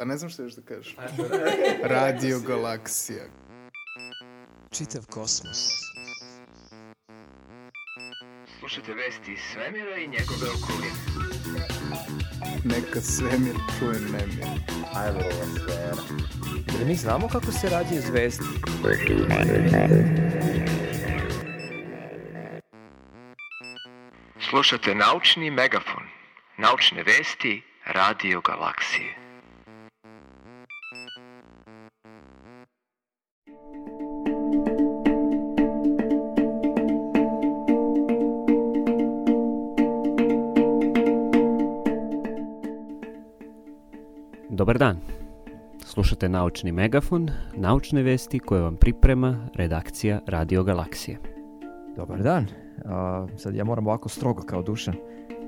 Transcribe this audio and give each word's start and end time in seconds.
Pa 0.00 0.04
ne 0.04 0.16
znam 0.16 0.30
što 0.30 0.42
još 0.42 0.52
da 0.52 0.62
kažeš. 0.62 0.96
Radio 1.96 2.40
Galaksija. 2.46 3.24
Čitav 4.70 5.06
kosmos. 5.10 5.68
Slušajte 8.58 8.94
vesti 8.94 9.32
iz 9.32 9.38
svemira 9.52 9.96
i 9.96 10.08
njegove 10.08 10.50
okoline. 10.56 11.00
Neka 12.64 13.00
svemir 13.00 13.54
čuje 13.78 14.00
nemir. 14.00 14.46
Jer 16.78 16.86
mi 16.86 16.94
znamo 16.94 17.28
kako 17.28 17.52
se 17.52 17.68
rađaju 17.68 18.00
zvezde. 18.00 18.44
Slušate 24.50 24.94
naučni 24.94 25.50
megafon. 25.50 26.02
Naučne 26.58 27.02
vesti 27.02 27.62
Radio 27.86 28.40
Galaksije. 28.40 29.19
Dan. 44.80 44.96
Slušate 45.84 46.28
Naučni 46.28 46.72
megafon, 46.72 47.28
naučne 47.56 48.02
vesti 48.02 48.38
koje 48.38 48.62
vam 48.62 48.76
priprema 48.76 49.48
redakcija 49.54 50.20
Radio 50.26 50.62
Galaksije. 50.62 51.18
Dobar 51.96 52.22
dan. 52.22 52.46
A, 52.84 53.26
sad 53.36 53.54
ja 53.54 53.64
moram 53.64 53.86
ovako 53.86 54.08
strogo 54.08 54.42
kao 54.42 54.62
dušan. 54.62 54.94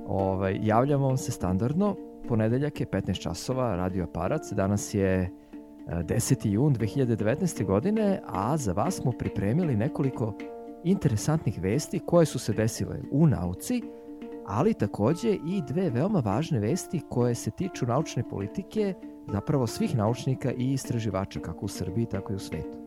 Ovaj, 0.07 0.59
javljam 0.63 1.03
vam 1.03 1.17
se 1.17 1.33
standardno. 1.33 1.97
Ponedeljak 2.29 2.81
je 2.81 2.87
15 2.87 3.23
časova, 3.23 3.77
radio 3.77 4.05
aparac. 4.05 4.53
Danas 4.53 4.95
je 4.95 5.21
e, 5.21 5.31
10. 5.87 6.49
jun 6.49 6.75
2019. 6.75 7.65
godine, 7.65 8.21
a 8.27 8.57
za 8.57 8.73
vas 8.73 8.95
smo 8.95 9.13
pripremili 9.13 9.77
nekoliko 9.77 10.35
interesantnih 10.85 11.59
vesti 11.63 12.01
koje 12.07 12.27
su 12.27 12.39
se 12.39 12.53
desile 12.53 13.01
u 13.11 13.27
nauci, 13.27 13.83
ali 14.47 14.75
takođe 14.75 15.33
i 15.33 15.63
dve 15.69 15.91
veoma 15.91 16.21
važne 16.21 16.59
vesti 16.59 17.01
koje 17.09 17.35
se 17.35 17.51
tiču 17.51 17.87
naučne 17.87 18.29
politike, 18.29 18.95
zapravo 19.27 19.67
svih 19.67 19.97
naučnika 19.97 20.53
i 20.53 20.73
istraživača 20.73 21.41
kako 21.41 21.65
u 21.65 21.69
Srbiji, 21.69 22.07
tako 22.07 22.33
i 22.33 22.37
u 22.37 22.39
svetu. 22.39 22.79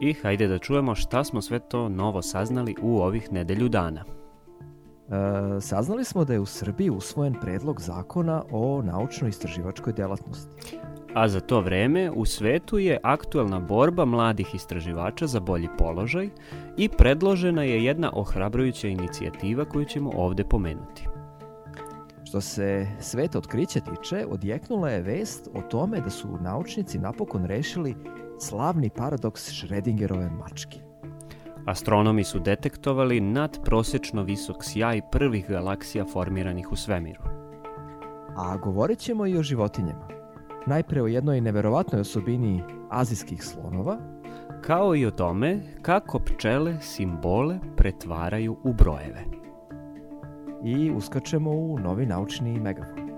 I 0.00 0.12
hajde 0.12 0.46
da 0.46 0.58
čujemo 0.58 0.94
šta 0.94 1.24
smo 1.24 1.42
sve 1.42 1.58
to 1.58 1.88
novo 1.88 2.22
saznali 2.22 2.74
u 2.82 2.98
ovih 2.98 3.32
nedelju 3.32 3.68
dana. 3.68 4.04
E, 4.04 5.60
saznali 5.60 6.04
smo 6.04 6.24
da 6.24 6.32
je 6.32 6.40
u 6.40 6.46
Srbiji 6.46 6.90
usvojen 6.90 7.34
predlog 7.40 7.80
zakona 7.80 8.42
o 8.50 8.82
naučno-istraživačkoj 8.82 9.92
delatnosti. 9.92 10.78
A 11.14 11.28
za 11.28 11.40
to 11.40 11.60
vreme 11.60 12.10
u 12.10 12.24
svetu 12.24 12.78
je 12.78 12.98
aktuelna 13.02 13.60
borba 13.60 14.04
mladih 14.04 14.54
istraživača 14.54 15.26
za 15.26 15.40
bolji 15.40 15.68
položaj 15.78 16.28
i 16.76 16.88
predložena 16.88 17.62
je 17.62 17.84
jedna 17.84 18.10
ohrabrujuća 18.14 18.88
inicijativa 18.88 19.64
koju 19.64 19.84
ćemo 19.84 20.10
ovde 20.14 20.44
pomenuti. 20.44 21.17
Što 22.28 22.40
se 22.40 22.86
sveta 23.00 23.38
otkrića 23.38 23.80
tiče, 23.80 24.26
odjeknula 24.30 24.90
je 24.90 25.02
vest 25.02 25.48
o 25.54 25.62
tome 25.62 26.00
da 26.00 26.10
su 26.10 26.38
naučnici 26.40 26.98
napokon 26.98 27.44
rešili 27.44 27.96
slavni 28.40 28.90
paradoks 28.90 29.50
Schrödingerove 29.50 30.30
mačke. 30.30 30.78
Astronomi 31.66 32.24
su 32.24 32.38
detektovali 32.38 33.20
nadprosečno 33.20 34.22
visok 34.22 34.64
sjaj 34.64 35.00
prvih 35.12 35.48
galaksija 35.48 36.04
formiranih 36.04 36.72
u 36.72 36.76
svemiru. 36.76 37.22
A 38.36 38.56
govorit 38.56 38.98
ćemo 38.98 39.26
i 39.26 39.38
o 39.38 39.42
životinjama. 39.42 40.08
Najpre 40.66 41.02
o 41.02 41.06
jednoj 41.06 41.40
neverovatnoj 41.40 42.00
osobini 42.00 42.62
azijskih 42.90 43.44
slonova, 43.44 43.98
Kao 44.60 44.96
i 44.96 45.06
o 45.06 45.10
tome 45.10 45.60
kako 45.82 46.18
pčele 46.18 46.80
simbole 46.80 47.58
pretvaraju 47.76 48.56
u 48.64 48.72
brojeve. 48.72 49.47
I 50.64 50.90
uskačemo 50.90 51.50
u 51.50 51.78
novi 51.78 52.06
naučni 52.06 52.60
megafon. 52.60 53.08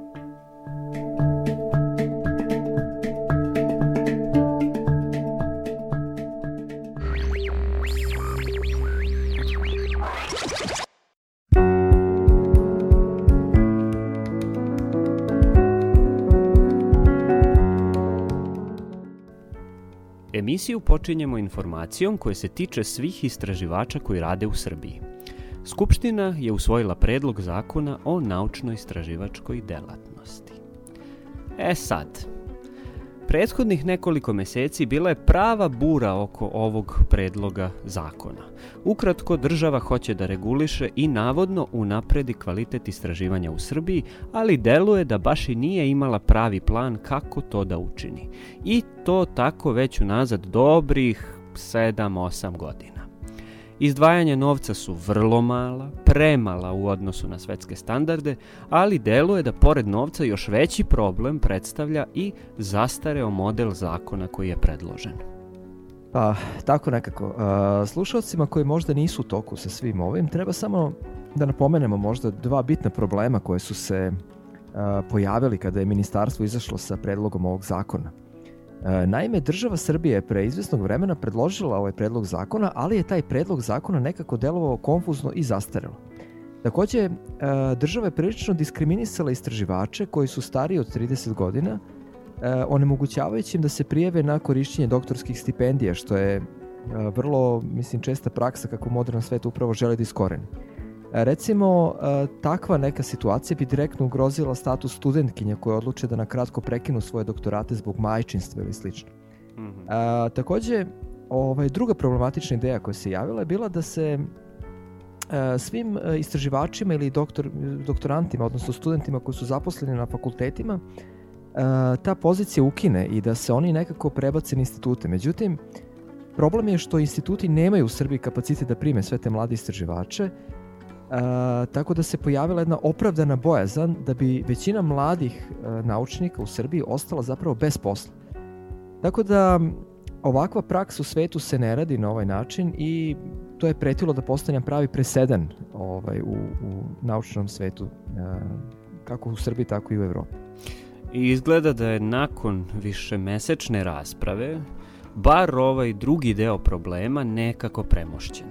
Emisiju 20.32 20.80
počinjemo 20.80 21.38
informacijom 21.38 22.18
koja 22.18 22.34
se 22.34 22.48
tiče 22.48 22.84
svih 22.84 23.24
istraživača 23.24 23.98
koji 23.98 24.20
rade 24.20 24.46
u 24.46 24.54
Srbiji. 24.54 25.09
Skupština 25.70 26.34
je 26.38 26.52
usvojila 26.52 26.94
predlog 26.94 27.40
zakona 27.40 27.98
o 28.04 28.20
naučno-istraživačkoj 28.20 29.62
delatnosti. 29.66 30.52
E 31.58 31.74
sad, 31.74 32.26
prethodnih 33.28 33.84
nekoliko 33.86 34.32
meseci 34.32 34.86
bila 34.86 35.08
je 35.08 35.24
prava 35.26 35.68
bura 35.68 36.14
oko 36.14 36.50
ovog 36.52 37.00
predloga 37.10 37.70
zakona. 37.84 38.42
Ukratko, 38.84 39.36
država 39.36 39.78
hoće 39.78 40.14
da 40.14 40.26
reguliše 40.26 40.88
i 40.96 41.08
navodno 41.08 41.66
unapredi 41.72 42.32
kvalitet 42.32 42.88
istraživanja 42.88 43.50
u 43.50 43.58
Srbiji, 43.58 44.02
ali 44.32 44.56
deluje 44.56 45.04
da 45.04 45.18
baš 45.18 45.48
i 45.48 45.54
nije 45.54 45.90
imala 45.90 46.18
pravi 46.18 46.60
plan 46.60 46.98
kako 47.02 47.40
to 47.40 47.64
da 47.64 47.78
učini. 47.78 48.28
I 48.64 48.82
to 49.04 49.24
tako 49.34 49.72
već 49.72 50.00
unazad 50.00 50.46
dobrih 50.46 51.34
7-8 51.54 52.56
godina. 52.56 52.99
Izdvajanja 53.80 54.36
novca 54.36 54.74
su 54.74 54.96
vrlo 55.06 55.42
mala, 55.42 55.90
premala 56.04 56.72
u 56.72 56.86
odnosu 56.86 57.28
na 57.28 57.38
svetske 57.38 57.76
standarde, 57.76 58.36
ali 58.70 58.98
deluje 58.98 59.42
da 59.42 59.52
pored 59.52 59.88
novca 59.88 60.24
još 60.24 60.48
veći 60.48 60.84
problem 60.84 61.38
predstavlja 61.38 62.06
i 62.14 62.32
zastareo 62.58 63.30
model 63.30 63.70
zakona 63.70 64.26
koji 64.26 64.48
je 64.48 64.56
predložen. 64.56 65.12
Pa, 66.12 66.34
tako 66.64 66.90
nekako. 66.90 67.34
A, 67.38 67.84
slušalcima 67.86 68.46
koji 68.46 68.64
možda 68.64 68.94
nisu 68.94 69.22
u 69.22 69.24
toku 69.24 69.56
sa 69.56 69.68
svim 69.68 70.00
ovim, 70.00 70.28
treba 70.28 70.52
samo 70.52 70.92
da 71.34 71.46
napomenemo 71.46 71.96
možda 71.96 72.30
dva 72.30 72.62
bitna 72.62 72.90
problema 72.90 73.40
koje 73.40 73.58
su 73.58 73.74
se 73.74 74.12
pojavili 75.10 75.58
kada 75.58 75.80
je 75.80 75.86
ministarstvo 75.86 76.44
izašlo 76.44 76.78
sa 76.78 76.96
predlogom 76.96 77.46
ovog 77.46 77.64
zakona. 77.64 78.10
E, 78.84 79.06
Naime, 79.06 79.40
država 79.40 79.76
Srbije 79.76 80.14
je 80.14 80.26
pre 80.26 80.46
izvesnog 80.46 80.82
vremena 80.82 81.14
predložila 81.14 81.76
ovaj 81.76 81.92
predlog 81.92 82.24
zakona, 82.26 82.72
ali 82.74 82.96
je 82.96 83.02
taj 83.02 83.22
predlog 83.22 83.60
zakona 83.60 84.00
nekako 84.00 84.36
delovao 84.36 84.76
konfuzno 84.76 85.32
i 85.34 85.42
zastarelo. 85.42 85.94
Takođe, 86.62 86.98
e, 86.98 87.10
država 87.80 88.06
je 88.06 88.10
prilično 88.10 88.54
diskriminisala 88.54 89.30
istraživače 89.30 90.06
koji 90.06 90.28
su 90.28 90.42
stariji 90.42 90.78
od 90.78 90.94
30 90.96 91.34
godina, 91.34 91.78
e, 92.42 92.64
onemogućavajući 92.68 93.56
im 93.56 93.62
da 93.62 93.68
se 93.68 93.84
prijave 93.84 94.22
na 94.22 94.38
korišćenje 94.38 94.88
doktorskih 94.88 95.40
stipendija, 95.40 95.94
što 95.94 96.16
je 96.16 96.42
vrlo, 97.16 97.60
mislim, 97.60 98.02
česta 98.02 98.30
praksa 98.30 98.68
kako 98.68 98.90
modern 98.90 99.20
svet 99.20 99.46
upravo 99.46 99.74
želi 99.74 99.96
da 99.96 100.02
iskoreni. 100.02 100.44
E, 101.12 101.24
Recimo, 101.24 101.94
e, 102.02 102.26
takva 102.40 102.78
neka 102.78 103.02
situacija 103.02 103.56
bi 103.56 103.66
direktno 103.66 104.06
ugrozila 104.06 104.54
status 104.54 104.96
studentkinja 104.96 105.56
koje 105.56 105.76
odluče 105.76 106.06
da 106.06 106.16
na 106.16 106.26
kratko 106.26 106.60
prekinu 106.60 107.00
svoje 107.00 107.24
doktorate 107.24 107.74
zbog 107.74 107.98
majčinstva 107.98 108.62
ili 108.62 108.72
slično. 108.72 109.08
A, 109.88 110.28
takođe, 110.34 110.86
ovaj, 111.28 111.68
druga 111.68 111.94
problematična 111.94 112.56
ideja 112.56 112.78
koja 112.78 112.94
se 112.94 113.10
javila 113.10 113.40
je 113.40 113.46
bila 113.46 113.68
da 113.68 113.82
se 113.82 114.18
e, 115.30 115.58
svim 115.58 115.98
e, 115.98 116.18
istraživačima 116.18 116.94
ili 116.94 117.10
doktor, 117.10 117.50
doktorantima, 117.86 118.44
odnosno 118.44 118.72
studentima 118.72 119.20
koji 119.20 119.34
su 119.34 119.46
zaposleni 119.46 119.94
na 119.94 120.06
fakultetima, 120.06 120.78
e, 120.78 121.60
ta 122.02 122.14
pozicija 122.14 122.64
ukine 122.64 123.06
i 123.06 123.20
da 123.20 123.34
se 123.34 123.52
oni 123.52 123.72
nekako 123.72 124.10
prebace 124.10 124.56
na 124.56 124.60
institute. 124.60 125.08
Međutim, 125.08 125.58
problem 126.36 126.68
je 126.68 126.78
što 126.78 126.98
instituti 126.98 127.48
nemaju 127.48 127.84
u 127.84 127.88
Srbiji 127.88 128.18
kapacitet 128.18 128.68
da 128.68 128.74
prime 128.74 129.02
sve 129.02 129.18
te 129.18 129.30
mlade 129.30 129.54
istraživače, 129.54 130.24
e, 130.24 130.59
tako 131.72 131.94
da 131.94 132.02
se 132.02 132.16
pojavila 132.16 132.60
jedna 132.60 132.78
opravdana 132.82 133.36
bojazan 133.36 133.96
da 134.06 134.14
bi 134.14 134.44
većina 134.48 134.82
mladih 134.82 135.48
e, 135.50 135.82
naučnika 135.82 136.42
u 136.42 136.46
Srbiji 136.46 136.82
ostala 136.86 137.22
zapravo 137.22 137.54
bez 137.54 137.78
posla. 137.78 138.12
Tako 139.02 139.22
da 139.22 139.60
ovakva 140.22 140.62
praksa 140.62 141.02
u 141.02 141.04
svetu 141.04 141.38
se 141.38 141.58
ne 141.58 141.76
radi 141.76 141.98
na 141.98 142.10
ovaj 142.10 142.26
način 142.26 142.74
i 142.78 143.16
to 143.58 143.66
je 143.66 143.74
pretilo 143.74 144.12
da 144.12 144.22
postane 144.22 144.60
pravi 144.60 144.88
presedan 144.88 145.48
ovaj, 145.74 146.20
u, 146.20 146.34
u 146.66 146.82
naučnom 147.02 147.48
svetu, 147.48 147.84
e, 147.84 147.88
kako 149.04 149.30
u 149.30 149.36
Srbiji, 149.36 149.64
tako 149.64 149.94
i 149.94 149.98
u 149.98 150.04
Evropi. 150.04 150.34
I 151.12 151.30
izgleda 151.30 151.72
da 151.72 151.88
je 151.88 152.00
nakon 152.00 152.64
višemesečne 152.82 153.84
rasprave 153.84 154.60
bar 155.14 155.54
ovaj 155.54 155.92
drugi 155.92 156.34
deo 156.34 156.58
problema 156.58 157.24
nekako 157.24 157.82
premošćen. 157.82 158.46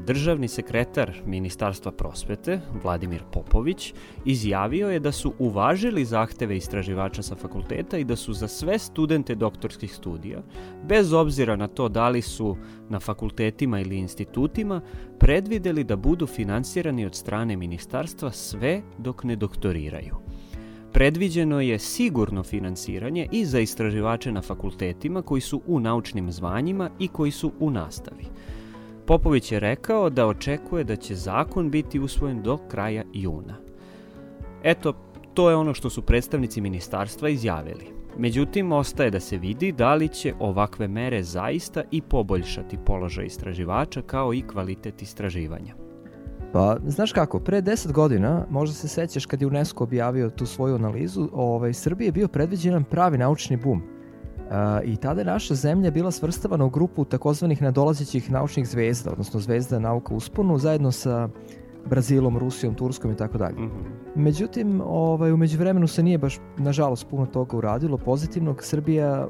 Državni 0.00 0.48
sekretar 0.48 1.12
Ministarstva 1.26 1.92
prosvete, 1.92 2.60
Vladimir 2.82 3.22
Popović, 3.32 3.94
izjavio 4.24 4.90
je 4.90 5.00
da 5.00 5.12
su 5.12 5.32
uvažili 5.38 6.04
zahteve 6.04 6.56
istraživača 6.56 7.22
sa 7.22 7.36
fakulteta 7.36 7.98
i 7.98 8.04
da 8.04 8.16
su 8.16 8.32
za 8.32 8.48
sve 8.48 8.78
studente 8.78 9.34
doktorskih 9.34 9.94
studija, 9.94 10.42
bez 10.88 11.12
obzira 11.12 11.56
na 11.56 11.68
to 11.68 11.88
da 11.88 12.08
li 12.08 12.22
su 12.22 12.56
na 12.88 13.00
fakultetima 13.00 13.80
ili 13.80 13.98
institutima, 13.98 14.80
predvideli 15.18 15.84
da 15.84 15.96
budu 15.96 16.26
finansirani 16.26 17.06
od 17.06 17.14
strane 17.14 17.56
ministarstva 17.56 18.30
sve 18.30 18.82
dok 18.98 19.24
ne 19.24 19.36
doktoriraju. 19.36 20.16
Predviđeno 20.92 21.60
je 21.60 21.78
sigurno 21.78 22.42
finansiranje 22.42 23.28
i 23.32 23.44
za 23.44 23.60
istraživače 23.60 24.32
na 24.32 24.42
fakultetima 24.42 25.22
koji 25.22 25.40
su 25.40 25.62
u 25.66 25.80
naučnim 25.80 26.32
zvanjima 26.32 26.90
i 26.98 27.08
koji 27.08 27.30
su 27.30 27.52
u 27.60 27.70
nastavi. 27.70 28.24
Popović 29.06 29.52
je 29.52 29.60
rekao 29.60 30.10
da 30.10 30.26
očekuje 30.26 30.84
da 30.84 30.96
će 30.96 31.14
zakon 31.14 31.70
biti 31.70 32.00
usvojen 32.00 32.42
do 32.42 32.58
kraja 32.68 33.02
juna. 33.12 33.56
Eto, 34.62 34.92
to 35.34 35.50
je 35.50 35.56
ono 35.56 35.74
što 35.74 35.90
su 35.90 36.02
predstavnici 36.02 36.60
ministarstva 36.60 37.28
izjavili. 37.28 38.02
Međutim, 38.18 38.72
ostaje 38.72 39.10
da 39.10 39.20
se 39.20 39.38
vidi 39.38 39.72
da 39.72 39.94
li 39.94 40.08
će 40.08 40.34
ovakve 40.40 40.88
mere 40.88 41.22
zaista 41.22 41.82
i 41.90 42.02
poboljšati 42.02 42.78
položaj 42.86 43.26
istraživača 43.26 44.02
kao 44.02 44.34
i 44.34 44.42
kvalitet 44.42 45.02
istraživanja. 45.02 45.74
Pa, 46.52 46.76
znaš 46.86 47.12
kako, 47.12 47.40
pre 47.40 47.62
10 47.62 47.92
godina, 47.92 48.46
možda 48.50 48.74
se 48.74 48.88
sećaš 48.88 49.26
kad 49.26 49.40
je 49.40 49.46
UNESCO 49.46 49.84
objavio 49.84 50.30
tu 50.30 50.46
svoju 50.46 50.74
analizu, 50.74 51.28
ovaj, 51.32 51.72
Srbije 51.72 52.08
je 52.08 52.12
bio 52.12 52.28
predviđen 52.28 52.84
pravi 52.84 53.18
naučni 53.18 53.56
bum. 53.56 53.82
I 54.84 54.96
tada 54.96 55.20
je 55.20 55.24
naša 55.24 55.54
zemlja 55.54 55.90
bila 55.90 56.10
svrstavana 56.10 56.64
u 56.64 56.70
grupu 56.70 57.04
takozvanih 57.04 57.62
nadolazećih 57.62 58.30
naučnih 58.30 58.68
zvezda, 58.68 59.10
odnosno 59.10 59.40
zvezda 59.40 59.78
nauka 59.78 60.14
usponu, 60.14 60.58
zajedno 60.58 60.92
sa 60.92 61.28
Brazilom, 61.90 62.38
Rusijom, 62.38 62.74
Turskom 62.74 63.10
i 63.10 63.16
tako 63.16 63.38
dalje. 63.38 63.54
Mhm. 63.54 63.78
Međutim, 64.14 64.80
ovaj, 64.84 65.32
umeđu 65.32 65.58
vremenu 65.58 65.86
se 65.86 66.02
nije 66.02 66.18
baš, 66.18 66.38
nažalost, 66.58 67.06
puno 67.10 67.26
toga 67.26 67.56
uradilo 67.56 67.98
pozitivnog. 67.98 68.62
Srbija 68.62 69.28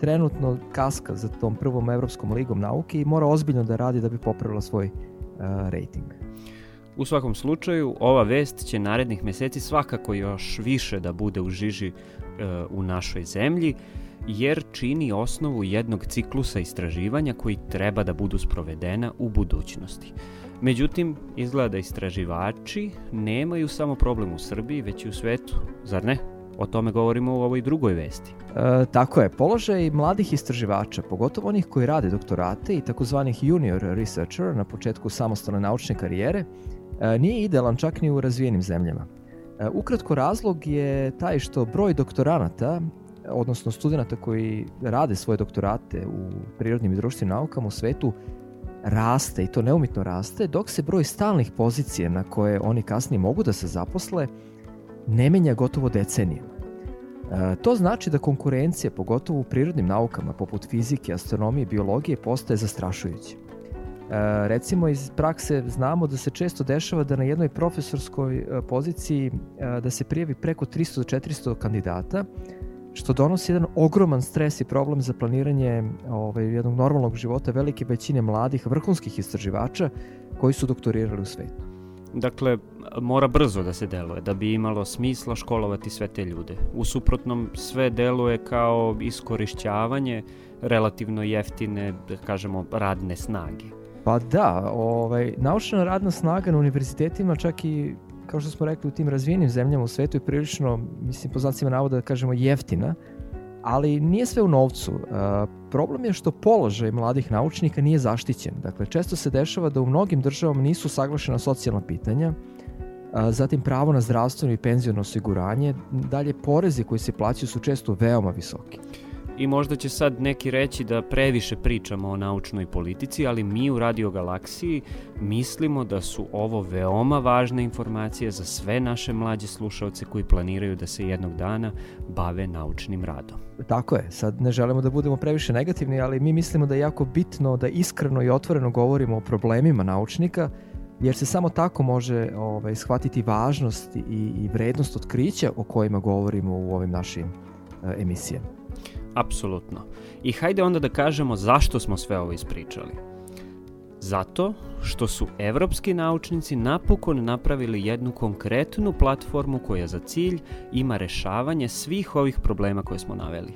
trenutno 0.00 0.58
kaska 0.72 1.14
za 1.14 1.28
tom 1.28 1.56
prvom 1.56 1.90
Evropskom 1.90 2.32
ligom 2.32 2.60
nauke 2.60 3.00
i 3.00 3.04
mora 3.04 3.26
ozbiljno 3.26 3.64
da 3.64 3.76
radi 3.76 4.00
da 4.00 4.08
bi 4.08 4.18
popravila 4.18 4.60
svoj 4.60 4.86
uh, 4.86 5.42
rating. 5.68 6.06
U 6.96 7.04
svakom 7.04 7.34
slučaju, 7.34 7.96
ova 8.00 8.22
vest 8.22 8.66
će 8.66 8.78
narednih 8.78 9.24
meseci 9.24 9.60
svakako 9.60 10.14
još 10.14 10.60
više 10.64 11.00
da 11.00 11.12
bude 11.12 11.40
u 11.40 11.50
žiži 11.50 11.92
uh, 11.92 12.78
u 12.78 12.82
našoj 12.82 13.24
zemlji 13.24 13.74
jer 14.26 14.64
čini 14.72 15.12
osnovu 15.12 15.64
jednog 15.64 16.06
ciklusa 16.06 16.60
istraživanja 16.60 17.34
koji 17.34 17.58
treba 17.70 18.02
da 18.02 18.12
budu 18.12 18.38
sprovedena 18.38 19.12
u 19.18 19.28
budućnosti. 19.28 20.12
Međutim, 20.60 21.16
izgleda 21.36 21.68
da 21.68 21.78
istraživači 21.78 22.90
nemaju 23.12 23.68
samo 23.68 23.94
problem 23.94 24.32
u 24.32 24.38
Srbiji, 24.38 24.82
već 24.82 25.04
i 25.04 25.08
u 25.08 25.12
svetu, 25.12 25.56
zar 25.84 26.04
ne? 26.04 26.18
O 26.58 26.66
tome 26.66 26.92
govorimo 26.92 27.36
u 27.36 27.42
ovoj 27.42 27.60
drugoj 27.60 27.94
vesti. 27.94 28.34
E, 28.56 28.84
tako 28.92 29.20
je, 29.20 29.28
položaj 29.28 29.90
mladih 29.90 30.32
istraživača, 30.32 31.02
pogotovo 31.02 31.48
onih 31.48 31.66
koji 31.66 31.86
rade 31.86 32.10
doktorate 32.10 32.74
i 32.74 32.80
takozvanih 32.80 33.42
junior 33.42 33.82
researcher 33.82 34.56
na 34.56 34.64
početku 34.64 35.08
samostalne 35.08 35.60
naučne 35.60 35.94
karijere, 35.94 36.44
e, 37.00 37.18
nije 37.18 37.44
idealan 37.44 37.76
čak 37.76 38.02
ni 38.02 38.10
u 38.10 38.20
razvijenim 38.20 38.62
zemljama. 38.62 39.06
E, 39.58 39.68
ukratko 39.68 40.14
razlog 40.14 40.66
je 40.66 41.18
taj 41.18 41.38
što 41.38 41.64
broj 41.64 41.94
doktoranata 41.94 42.80
odnosno 43.28 43.72
studenta 43.72 44.16
koji 44.16 44.66
rade 44.82 45.14
svoje 45.14 45.36
doktorate 45.36 46.06
u 46.06 46.30
prirodnim 46.58 46.92
i 46.92 46.96
društvenim 46.96 47.28
naukama 47.28 47.66
u 47.66 47.70
svetu 47.70 48.12
raste 48.84 49.44
i 49.44 49.46
to 49.46 49.62
neumitno 49.62 50.02
raste, 50.02 50.46
dok 50.46 50.70
se 50.70 50.82
broj 50.82 51.04
stalnih 51.04 51.50
pozicija 51.56 52.08
na 52.08 52.22
koje 52.22 52.60
oni 52.60 52.82
kasnije 52.82 53.18
mogu 53.18 53.42
da 53.42 53.52
se 53.52 53.66
zaposle 53.66 54.26
ne 55.06 55.30
menja 55.30 55.54
gotovo 55.54 55.88
decenijama. 55.88 56.48
E, 57.32 57.56
to 57.62 57.74
znači 57.74 58.10
da 58.10 58.18
konkurencija, 58.18 58.90
pogotovo 58.90 59.40
u 59.40 59.44
prirodnim 59.44 59.86
naukama 59.86 60.32
poput 60.32 60.68
fizike, 60.68 61.12
astronomije 61.12 61.62
i 61.62 61.66
biologije, 61.66 62.16
postaje 62.16 62.56
zastrašujuća. 62.56 63.36
E, 63.36 63.38
recimo 64.48 64.88
iz 64.88 65.10
prakse 65.16 65.62
znamo 65.66 66.06
da 66.06 66.16
se 66.16 66.30
često 66.30 66.64
dešava 66.64 67.04
da 67.04 67.16
na 67.16 67.24
jednoj 67.24 67.48
profesorskoj 67.48 68.36
e, 68.36 68.62
poziciji 68.68 69.32
da 69.82 69.90
se 69.90 70.04
prijavi 70.04 70.34
preko 70.34 70.64
300 70.64 70.96
do 70.96 71.02
400 71.02 71.54
kandidata, 71.54 72.24
što 72.96 73.12
donosi 73.12 73.52
jedan 73.52 73.66
ogroman 73.74 74.22
stres 74.22 74.60
i 74.60 74.64
problem 74.64 75.00
za 75.00 75.12
planiranje 75.12 75.82
ovaj, 76.08 76.44
jednog 76.44 76.74
normalnog 76.74 77.16
života 77.16 77.50
velike 77.50 77.84
većine 77.84 78.22
mladih 78.22 78.66
vrhunskih 78.66 79.18
istraživača 79.18 79.90
koji 80.40 80.52
su 80.52 80.66
doktorirali 80.66 81.22
u 81.22 81.24
svetu. 81.24 81.62
Dakle, 82.14 82.58
mora 83.00 83.28
brzo 83.28 83.62
da 83.62 83.72
se 83.72 83.86
deluje, 83.86 84.20
da 84.20 84.34
bi 84.34 84.52
imalo 84.52 84.84
smisla 84.84 85.34
školovati 85.34 85.90
sve 85.90 86.08
te 86.08 86.24
ljude. 86.24 86.56
U 86.74 86.84
suprotnom, 86.84 87.50
sve 87.54 87.90
deluje 87.90 88.38
kao 88.44 88.96
iskorišćavanje 89.00 90.22
relativno 90.62 91.22
jeftine, 91.22 91.92
da 92.08 92.16
kažemo, 92.16 92.64
radne 92.72 93.16
snage. 93.16 93.64
Pa 94.04 94.18
da, 94.18 94.70
ovaj, 94.74 95.34
naučna 95.38 95.84
radna 95.84 96.10
snaga 96.10 96.52
na 96.52 96.58
univerzitetima 96.58 97.36
čak 97.36 97.64
i 97.64 97.94
kao 98.26 98.40
što 98.40 98.50
smo 98.50 98.66
rekli, 98.66 98.88
u 98.88 98.90
tim 98.90 99.08
razvijenim 99.08 99.48
zemljama 99.48 99.84
u 99.84 99.88
svetu 99.88 100.16
je 100.16 100.24
prilično, 100.24 100.80
mislim, 101.02 101.32
po 101.32 101.38
znacima 101.38 101.70
navoda 101.70 101.96
da 101.96 102.02
kažemo 102.02 102.32
jeftina, 102.32 102.94
ali 103.62 104.00
nije 104.00 104.26
sve 104.26 104.42
u 104.42 104.48
novcu. 104.48 104.92
Problem 105.70 106.04
je 106.04 106.12
što 106.12 106.30
položaj 106.30 106.92
mladih 106.92 107.32
naučnika 107.32 107.80
nije 107.80 107.98
zaštićen. 107.98 108.54
Dakle, 108.62 108.86
često 108.86 109.16
se 109.16 109.30
dešava 109.30 109.70
da 109.70 109.80
u 109.80 109.86
mnogim 109.86 110.20
državama 110.20 110.62
nisu 110.62 110.88
saglašena 110.88 111.38
socijalna 111.38 111.80
pitanja, 111.80 112.32
zatim 113.30 113.60
pravo 113.60 113.92
na 113.92 114.00
zdravstveno 114.00 114.54
i 114.54 114.56
penziono 114.56 115.00
osiguranje, 115.00 115.74
dalje 115.90 116.34
porezi 116.42 116.84
koji 116.84 116.98
se 116.98 117.12
plaćaju 117.12 117.48
su 117.48 117.58
često 117.60 117.96
veoma 118.00 118.30
visoki. 118.30 118.78
I 119.38 119.46
možda 119.46 119.76
će 119.76 119.88
sad 119.88 120.20
neki 120.20 120.50
reći 120.50 120.84
da 120.84 121.02
previše 121.02 121.56
pričamo 121.56 122.08
o 122.08 122.16
naučnoj 122.16 122.66
politici, 122.66 123.26
ali 123.26 123.42
mi 123.42 123.70
u 123.70 123.78
Radio 123.78 124.10
Galaksiji 124.10 124.82
mislimo 125.20 125.84
da 125.84 126.00
su 126.00 126.26
ovo 126.32 126.62
veoma 126.62 127.18
važne 127.18 127.64
informacije 127.64 128.30
za 128.30 128.44
sve 128.44 128.80
naše 128.80 129.12
mlađe 129.12 129.46
slušalce 129.46 130.04
koji 130.04 130.24
planiraju 130.24 130.76
da 130.76 130.86
se 130.86 131.08
jednog 131.08 131.36
dana 131.36 131.72
bave 132.08 132.46
naučnim 132.46 133.04
radom. 133.04 133.38
Tako 133.66 133.96
je, 133.96 134.10
sad 134.10 134.40
ne 134.40 134.52
želimo 134.52 134.80
da 134.80 134.90
budemo 134.90 135.16
previše 135.16 135.52
negativni, 135.52 136.00
ali 136.00 136.20
mi 136.20 136.32
mislimo 136.32 136.66
da 136.66 136.74
je 136.74 136.80
jako 136.80 137.04
bitno 137.04 137.56
da 137.56 137.68
iskreno 137.68 138.22
i 138.22 138.30
otvoreno 138.30 138.70
govorimo 138.70 139.16
o 139.16 139.20
problemima 139.20 139.82
naučnika, 139.82 140.50
jer 141.00 141.14
se 141.14 141.26
samo 141.26 141.48
tako 141.48 141.82
može 141.82 142.28
ovaj, 142.36 142.74
shvatiti 142.74 143.22
važnost 143.22 143.96
i, 143.96 144.00
i 144.36 144.48
vrednost 144.52 144.96
otkrića 144.96 145.50
o 145.56 145.62
kojima 145.62 145.98
govorimo 145.98 146.58
u 146.58 146.74
ovim 146.74 146.90
našim 146.90 147.26
uh, 147.26 147.90
emisijama. 147.98 148.65
Apsolutno. 149.16 149.80
I 150.22 150.32
hajde 150.32 150.62
onda 150.62 150.78
da 150.78 150.88
kažemo 150.88 151.36
zašto 151.36 151.80
smo 151.80 151.96
sve 151.96 152.18
ovo 152.18 152.32
ispričali. 152.32 152.92
Zato 154.00 154.54
što 154.82 155.06
su 155.06 155.26
evropski 155.38 155.94
naučnici 155.94 156.56
napokon 156.56 157.24
napravili 157.24 157.86
jednu 157.86 158.12
konkretnu 158.12 158.92
platformu 158.92 159.58
koja 159.58 159.86
za 159.86 159.98
cilj 159.98 160.38
ima 160.72 160.96
rešavanje 160.96 161.68
svih 161.68 162.16
ovih 162.16 162.38
problema 162.42 162.82
koje 162.82 162.98
smo 162.98 163.14
naveli. 163.14 163.52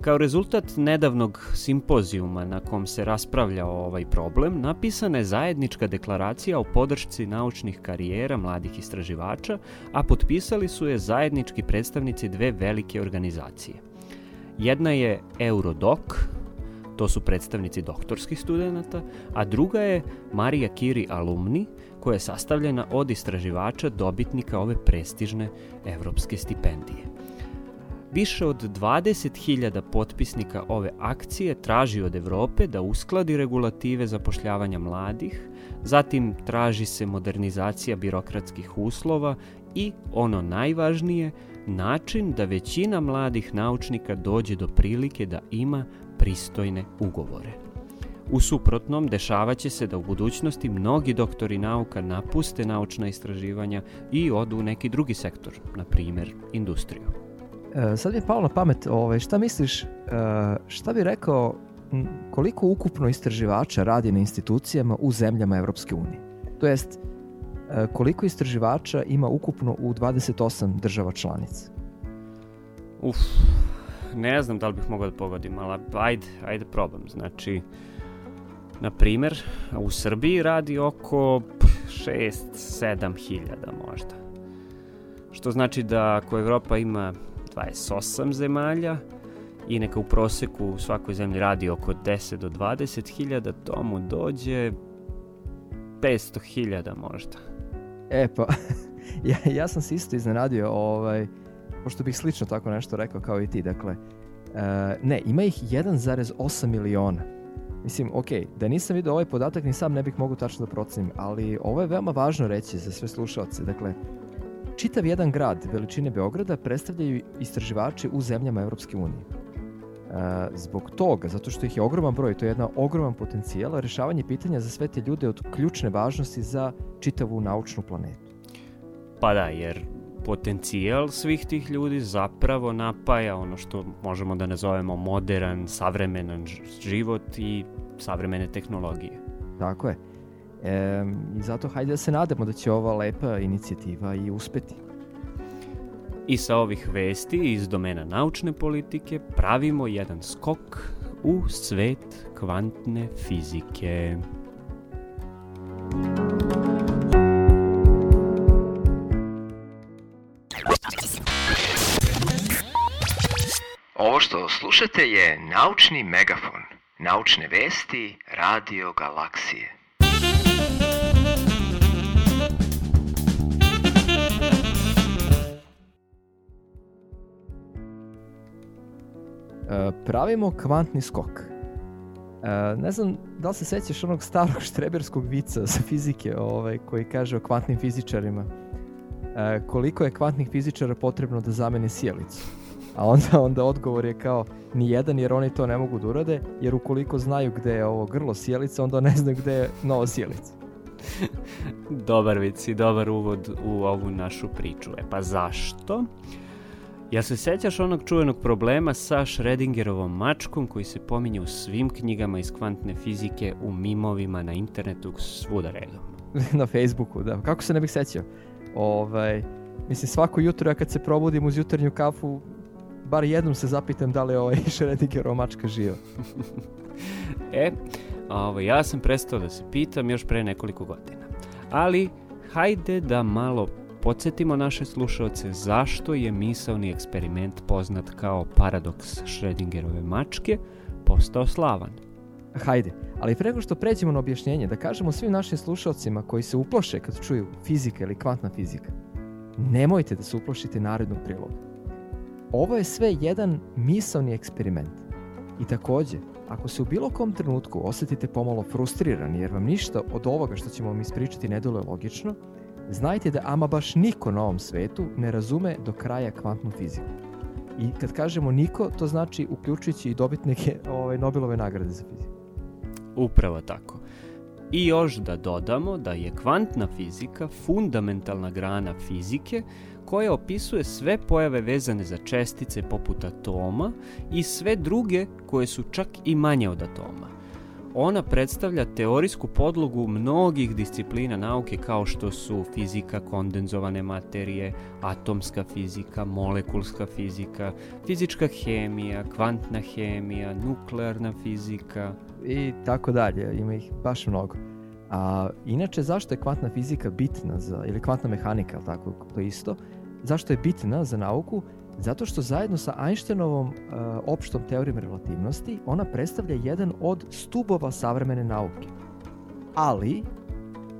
Kao 0.00 0.18
rezultat 0.18 0.64
nedavnog 0.76 1.50
simpozijuma 1.54 2.44
na 2.44 2.60
kom 2.60 2.86
se 2.86 3.04
raspravlja 3.04 3.66
ovaj 3.66 4.04
problem, 4.04 4.60
napisana 4.60 5.18
je 5.18 5.24
zajednička 5.24 5.86
deklaracija 5.86 6.58
o 6.58 6.64
podršci 6.64 7.26
naučnih 7.26 7.80
karijera 7.82 8.36
mladih 8.36 8.78
istraživača, 8.78 9.58
a 9.92 10.02
potpisali 10.02 10.68
su 10.68 10.86
je 10.86 10.98
zajednički 10.98 11.62
predstavnici 11.62 12.28
dve 12.28 12.52
velike 12.52 13.00
organizacije– 13.00 13.76
Jedna 14.58 14.90
je 14.90 15.20
Eurodoc, 15.38 16.00
to 16.96 17.08
su 17.08 17.20
predstavnici 17.20 17.82
doktorskih 17.82 18.40
studenta, 18.40 19.02
a 19.34 19.44
druga 19.44 19.80
je 19.80 20.02
Marija 20.32 20.68
Kiri 20.68 21.06
Alumni, 21.10 21.66
koja 22.00 22.14
je 22.14 22.20
sastavljena 22.20 22.86
od 22.90 23.10
istraživača 23.10 23.88
dobitnika 23.88 24.58
ove 24.58 24.74
prestižne 24.84 25.48
evropske 25.86 26.36
stipendije. 26.36 27.14
Više 28.12 28.46
od 28.46 28.62
20.000 28.78 29.82
potpisnika 29.92 30.64
ove 30.68 30.90
akcije 31.00 31.54
traži 31.54 32.02
od 32.02 32.14
Evrope 32.14 32.66
da 32.66 32.82
uskladi 32.82 33.36
regulative 33.36 34.06
zapošljavanja 34.06 34.78
mladih, 34.78 35.48
zatim 35.82 36.34
traži 36.46 36.86
se 36.86 37.06
modernizacija 37.06 37.96
birokratskih 37.96 38.78
uslova 38.78 39.34
i, 39.74 39.92
ono 40.12 40.42
najvažnije, 40.42 41.30
način 41.66 42.32
da 42.32 42.44
većina 42.44 43.00
mladih 43.00 43.54
naučnika 43.54 44.14
dođe 44.14 44.56
do 44.56 44.68
prilike 44.68 45.26
da 45.26 45.40
ima 45.50 45.84
pristojne 46.18 46.84
ugovore. 47.00 47.52
U 48.30 48.40
suprotnom, 48.40 49.06
dešavaće 49.06 49.70
se 49.70 49.86
da 49.86 49.96
u 49.96 50.02
budućnosti 50.02 50.68
mnogi 50.68 51.14
doktori 51.14 51.58
nauka 51.58 52.00
napuste 52.00 52.64
naučna 52.64 53.08
istraživanja 53.08 53.82
i 54.12 54.30
odu 54.30 54.58
u 54.58 54.62
neki 54.62 54.88
drugi 54.88 55.14
sektor, 55.14 55.52
na 55.76 55.84
primjer 55.84 56.34
industriju. 56.52 57.04
E, 57.74 57.96
sad 57.96 58.12
mi 58.12 58.18
je 58.18 58.26
palo 58.26 58.42
na 58.42 58.48
pamet, 58.48 58.86
ovaj, 58.86 59.18
šta 59.18 59.38
misliš, 59.38 59.82
e, 59.82 59.86
šta 60.68 60.92
bi 60.92 61.04
rekao 61.04 61.54
koliko 62.30 62.66
ukupno 62.66 63.08
istraživača 63.08 63.82
radi 63.82 64.12
na 64.12 64.18
institucijama 64.18 64.96
u 65.00 65.12
zemljama 65.12 65.56
Europske 65.56 65.94
unije. 65.94 66.20
To 66.60 66.66
jest, 66.66 66.98
koliko 67.92 68.26
istraživača 68.26 69.02
ima 69.02 69.28
ukupno 69.28 69.76
u 69.78 69.94
28 69.94 70.80
država 70.80 71.12
članica. 71.12 71.70
Uf, 73.00 73.16
ne 74.14 74.42
znam 74.42 74.58
da 74.58 74.68
li 74.68 74.74
bih 74.74 74.90
mogao 74.90 75.10
da 75.10 75.16
pogodim, 75.16 75.58
ali 75.58 75.82
ajde, 75.94 76.26
ajde 76.46 76.64
probam. 76.64 77.08
Znači, 77.08 77.62
na 78.80 78.90
primer, 78.90 79.42
u 79.78 79.90
Srbiji 79.90 80.42
radi 80.42 80.78
oko 80.78 81.40
6-7 81.88 83.28
hiljada 83.28 83.72
možda. 83.88 84.14
Što 85.32 85.50
znači 85.50 85.82
da 85.82 86.14
ako 86.16 86.38
Evropa 86.38 86.76
ima 86.76 87.12
28 87.56 88.32
zemalja 88.32 88.96
i 89.68 89.78
neka 89.78 90.00
u 90.00 90.04
proseku 90.04 90.66
u 90.66 90.78
svakoj 90.78 91.14
zemlji 91.14 91.40
radi 91.40 91.68
oko 91.68 91.92
10 91.92 92.36
do 92.36 92.48
20 92.48 93.16
hiljada, 93.16 93.52
to 93.52 93.82
mu 93.82 94.00
dođe 94.00 94.72
500 96.00 96.42
hiljada 96.42 96.94
možda. 96.94 97.53
E 98.10 98.28
pa, 98.28 98.46
ja, 99.30 99.36
ja 99.44 99.68
sam 99.68 99.82
se 99.82 99.94
isto 99.94 100.16
iznenadio, 100.16 100.70
ovaj, 100.70 101.26
pošto 101.84 102.04
bih 102.04 102.16
slično 102.16 102.46
tako 102.46 102.70
nešto 102.70 102.96
rekao 102.96 103.20
kao 103.20 103.42
i 103.42 103.46
ti, 103.46 103.62
dakle, 103.62 103.96
e, 104.54 104.98
ne, 105.02 105.22
ima 105.26 105.42
ih 105.42 105.54
1,8 105.54 106.66
miliona. 106.66 107.22
Mislim, 107.84 108.10
ok, 108.14 108.26
da 108.60 108.68
nisam 108.68 108.96
vidio 108.96 109.12
ovaj 109.12 109.24
podatak, 109.24 109.64
ni 109.64 109.72
sam 109.72 109.92
ne 109.92 110.02
bih 110.02 110.18
mogu 110.18 110.36
tačno 110.36 110.66
da 110.66 110.72
procenim, 110.72 111.10
ali 111.16 111.58
ovo 111.62 111.80
je 111.80 111.86
veoma 111.86 112.10
važno 112.10 112.48
reći 112.48 112.78
za 112.78 112.92
sve 112.92 113.08
slušalce. 113.08 113.64
Dakle, 113.64 113.94
čitav 114.76 115.06
jedan 115.06 115.30
grad 115.30 115.66
veličine 115.72 116.10
Beograda 116.10 116.56
predstavljaju 116.56 117.20
istraživači 117.40 118.08
u 118.12 118.20
zemljama 118.20 118.62
Europske 118.62 118.96
unije. 118.96 119.43
E, 120.14 120.48
zbog 120.54 120.90
toga, 120.90 121.28
zato 121.28 121.50
što 121.50 121.66
ih 121.66 121.76
je 121.76 121.82
ogroman 121.82 122.14
broj, 122.14 122.34
to 122.34 122.44
je 122.44 122.50
jedna 122.50 122.68
ogroman 122.76 123.14
potencijal, 123.14 123.80
rešavanje 123.80 124.22
pitanja 124.28 124.60
za 124.60 124.68
sve 124.68 124.88
te 124.88 125.02
ljude 125.06 125.28
od 125.28 125.42
ključne 125.50 125.90
važnosti 125.90 126.42
za 126.42 126.72
čitavu 127.00 127.40
naučnu 127.40 127.82
planetu. 127.82 128.34
Pa 129.20 129.34
da, 129.34 129.44
jer 129.44 129.86
potencijal 130.24 131.08
svih 131.08 131.46
tih 131.46 131.70
ljudi 131.70 132.00
zapravo 132.00 132.72
napaja 132.72 133.36
ono 133.36 133.56
što 133.56 133.84
možemo 134.02 134.34
da 134.34 134.46
nazovemo 134.46 134.96
modern, 134.96 135.66
savremenan 135.66 136.46
život 136.80 137.38
i 137.38 137.64
savremene 137.98 138.46
tehnologije. 138.52 139.20
Tako 139.58 139.88
je. 139.88 139.96
E, 140.62 141.04
I 141.38 141.42
zato 141.42 141.68
hajde 141.68 141.90
da 141.90 141.96
se 141.96 142.12
nadamo 142.12 142.44
da 142.44 142.52
će 142.52 142.72
ova 142.72 142.96
lepa 142.96 143.38
inicijativa 143.38 144.14
i 144.14 144.30
uspeti. 144.30 144.83
I 146.26 146.36
sa 146.36 146.56
ovih 146.56 146.88
vesti 146.92 147.36
iz 147.52 147.68
domena 147.68 148.04
naučne 148.04 148.52
politike 148.52 149.18
pravimo 149.36 149.86
jedan 149.86 150.22
skok 150.22 150.78
u 151.22 151.48
svet 151.48 152.28
kvantne 152.38 153.08
fizike. 153.28 154.16
Ovo 163.94 164.20
što 164.20 164.48
slušate 164.48 165.02
je 165.02 165.38
Naučni 165.38 166.04
megafon. 166.04 166.62
Naučne 166.98 167.48
vesti 167.48 168.16
Radio 168.36 168.92
Galaksije. 168.92 169.83
Pravimo 180.04 180.50
kvantni 180.50 181.00
skok. 181.00 181.54
E, 182.44 182.76
ne 182.76 182.92
znam 182.92 183.16
da 183.38 183.48
li 183.48 183.54
se 183.54 183.64
sećaš 183.64 184.04
onog 184.04 184.22
starog 184.22 184.62
štreberskog 184.68 185.24
vica 185.24 185.66
sa 185.66 185.82
fizike 185.82 186.36
ovaj, 186.36 186.78
koji 186.78 187.04
kaže 187.04 187.36
o 187.36 187.40
kvantnim 187.40 187.78
fizičarima. 187.78 188.44
E, 189.36 189.60
koliko 189.66 190.04
je 190.04 190.10
kvantnih 190.10 190.48
fizičara 190.50 190.94
potrebno 190.94 191.40
da 191.40 191.50
zamene 191.50 191.88
sjelicu? 191.88 192.46
A 192.96 193.06
onda, 193.06 193.40
onda 193.46 193.64
odgovor 193.64 194.04
je 194.04 194.18
kao 194.18 194.44
ni 194.74 194.90
jedan 194.90 195.18
jer 195.18 195.32
oni 195.32 195.50
to 195.50 195.66
ne 195.66 195.78
mogu 195.78 195.98
da 195.98 196.08
urade 196.08 196.40
jer 196.60 196.74
ukoliko 196.74 197.18
znaju 197.18 197.52
gde 197.56 197.72
je 197.72 197.86
ovo 197.86 198.06
grlo 198.06 198.34
sjelica 198.34 198.84
onda 198.84 199.00
ne 199.00 199.10
znaju 199.10 199.36
gde 199.40 199.52
je 199.52 199.70
nova 199.82 200.06
sjelica. 200.06 200.52
Dobar 202.06 202.38
vic 202.38 202.68
i 202.68 202.74
dobar 202.74 203.10
uvod 203.10 203.58
u 203.64 203.84
ovu 203.84 204.10
našu 204.10 204.48
priču. 204.48 204.90
E 204.98 205.02
pa 205.10 205.22
zašto? 205.22 206.04
Jel 207.10 207.22
se 207.22 207.36
sećaš 207.36 207.80
onog 207.80 208.02
čuvenog 208.04 208.40
problema 208.40 208.94
sa 208.94 209.18
Schrödingerovom 209.20 210.08
mačkom 210.08 210.66
koji 210.66 210.84
se 210.84 211.00
pominje 211.00 211.40
u 211.40 211.46
svim 211.46 211.90
knjigama 211.90 212.38
iz 212.38 212.52
kvantne 212.52 212.94
fizike, 212.94 213.54
u 213.62 213.72
mimovima, 213.72 214.42
na 214.42 214.52
internetu, 214.52 215.12
svuda 215.18 215.70
redom? 215.70 216.00
na 216.60 216.66
Facebooku, 216.66 217.22
da. 217.22 217.42
Kako 217.42 217.62
se 217.62 217.74
ne 217.74 217.80
bih 217.80 217.90
sećao? 217.90 218.22
Ovaj, 218.74 219.42
mislim, 219.88 220.08
svako 220.08 220.40
jutro 220.40 220.70
ja 220.70 220.74
kad 220.74 220.90
se 220.90 220.98
probudim 220.98 221.46
uz 221.46 221.58
jutarnju 221.58 221.90
kafu, 221.90 222.40
bar 223.10 223.24
jednom 223.24 223.54
se 223.54 223.66
zapitam 223.66 224.12
da 224.12 224.24
li 224.24 224.32
je 224.32 224.38
ovaj 224.38 224.56
Schrödingerova 224.66 225.34
mačka 225.34 225.68
živa. 225.68 225.96
E, 227.52 227.72
ovo, 228.28 228.60
ja 228.60 228.82
sam 228.84 229.00
prestao 229.00 229.38
da 229.38 229.48
se 229.48 229.64
pitam 229.72 230.10
još 230.10 230.24
pre 230.24 230.44
nekoliko 230.44 230.84
godina. 230.84 231.26
Ali, 231.70 232.08
hajde 232.52 233.00
da 233.00 233.22
malo 233.22 233.68
podsjetimo 234.04 234.56
naše 234.56 234.84
slušalce 234.84 235.52
zašto 235.52 236.14
je 236.14 236.32
misaoni 236.32 236.90
eksperiment 236.90 237.62
poznat 237.66 238.10
kao 238.10 238.44
paradoks 238.56 239.22
Schrödingerove 239.22 240.02
mačke 240.02 240.58
postao 241.04 241.46
slavan. 241.46 241.90
Hajde, 242.54 242.90
ali 243.20 243.34
pre 243.34 243.50
nego 243.50 243.60
što 243.60 243.74
pređemo 243.74 244.12
na 244.12 244.18
objašnjenje, 244.18 244.66
da 244.66 244.76
kažemo 244.76 245.12
svim 245.12 245.32
našim 245.32 245.58
slušalcima 245.58 246.22
koji 246.22 246.42
se 246.42 246.56
uplaše 246.56 247.00
kad 247.00 247.20
čuju 247.20 247.46
fizika 247.64 248.04
ili 248.04 248.14
kvantna 248.14 248.50
fizika, 248.50 248.92
nemojte 249.58 250.14
da 250.14 250.22
se 250.22 250.36
uplašite 250.36 250.80
narednog 250.80 251.18
priloga. 251.24 251.54
Ovo 252.52 252.76
je 252.76 252.84
sve 252.84 253.16
jedan 253.20 253.60
misaoni 253.76 254.32
eksperiment. 254.32 255.02
I 255.60 255.64
takođe, 255.64 256.18
ako 256.48 256.68
se 256.68 256.82
u 256.82 256.84
bilo 256.84 257.10
kom 257.10 257.32
trenutku 257.32 257.80
osetite 257.84 258.26
pomalo 258.26 258.62
frustrirani 258.62 259.40
jer 259.40 259.52
vam 259.52 259.64
ništa 259.64 260.00
od 260.12 260.26
ovoga 260.26 260.56
što 260.56 260.68
ćemo 260.68 260.88
vam 260.88 261.00
ispričati 261.00 261.48
ne 261.48 261.60
deluje 261.60 261.84
logično, 261.86 262.34
znajte 262.90 263.30
da 263.30 263.40
ama 263.44 263.66
baš 263.66 263.94
niko 263.94 264.30
na 264.30 264.42
ovom 264.42 264.58
svetu 264.58 265.04
ne 265.16 265.30
razume 265.30 265.76
do 265.84 265.92
kraja 265.92 266.30
kvantnu 266.30 266.70
fiziku. 266.70 267.06
I 267.78 267.90
kad 268.00 268.12
kažemo 268.12 268.52
niko, 268.52 268.90
to 268.98 269.06
znači 269.06 269.46
uključujući 269.50 270.10
i 270.10 270.14
dobitnike 270.14 270.78
ovaj, 270.90 271.18
Nobelove 271.18 271.56
nagrade 271.56 271.90
za 271.90 272.04
fiziku. 272.10 272.34
Upravo 273.16 273.60
tako. 273.60 273.98
I 274.72 274.86
još 274.86 275.16
da 275.16 275.36
dodamo 275.36 275.98
da 275.98 276.12
je 276.12 276.30
kvantna 276.42 276.86
fizika 276.96 277.48
fundamentalna 277.48 278.50
grana 278.50 278.94
fizike 279.08 279.62
koja 280.04 280.32
opisuje 280.32 280.84
sve 280.84 281.18
pojave 281.18 281.60
vezane 281.60 282.04
za 282.04 282.16
čestice 282.16 282.82
poput 282.82 283.24
atoma 283.24 283.92
i 284.32 284.42
sve 284.42 284.76
druge 284.76 285.26
koje 285.46 285.66
su 285.66 285.82
čak 285.90 286.08
i 286.24 286.34
manje 286.34 286.68
od 286.68 286.82
atoma. 286.82 287.28
Ona 287.96 288.22
predstavlja 288.22 288.84
teorijsku 288.84 289.46
podlogu 289.46 290.08
mnogih 290.08 290.76
disciplina 290.76 291.36
nauke 291.36 291.76
kao 291.76 292.06
što 292.06 292.30
su 292.30 292.64
fizika 292.74 293.20
kondenzovane 293.20 294.02
materije, 294.02 294.72
atomska 295.00 295.64
fizika, 295.74 296.24
molekulska 296.24 297.06
fizika, 297.06 297.72
fizička 298.06 298.48
hemija, 298.64 299.24
kvantna 299.34 299.80
hemija, 299.80 300.54
nuklearna 300.54 301.32
fizika. 301.42 302.12
I 302.44 302.72
tako 302.84 303.12
dalje, 303.12 303.58
ima 303.58 303.74
ih 303.74 303.92
baš 304.02 304.26
mnogo. 304.26 304.56
A 305.10 305.48
inače, 305.66 306.02
zašto 306.02 306.34
je 306.34 306.40
kvantna 306.40 306.70
fizika 306.70 307.10
bitna 307.10 307.58
za, 307.58 307.84
ili 307.86 308.02
kvantna 308.02 308.30
mehanika, 308.30 308.80
tako, 308.86 309.14
to 309.34 309.40
isto, 309.40 309.76
zašto 310.22 310.52
je 310.52 310.56
bitna 310.56 311.04
za 311.04 311.16
nauku? 311.16 311.62
Zato 311.98 312.26
što 312.26 312.42
zajedno 312.42 312.76
sa 312.76 312.94
Einsteinovom 313.06 313.68
uh, 313.68 313.74
opštom 314.26 314.62
teorijom 314.68 314.98
relativnosti 314.98 315.78
ona 315.86 316.04
predstavlja 316.04 316.58
jedan 316.64 316.92
od 317.00 317.24
stubova 317.30 317.90
savremene 317.90 318.44
nauke. 318.44 318.88
Ali, 319.74 320.22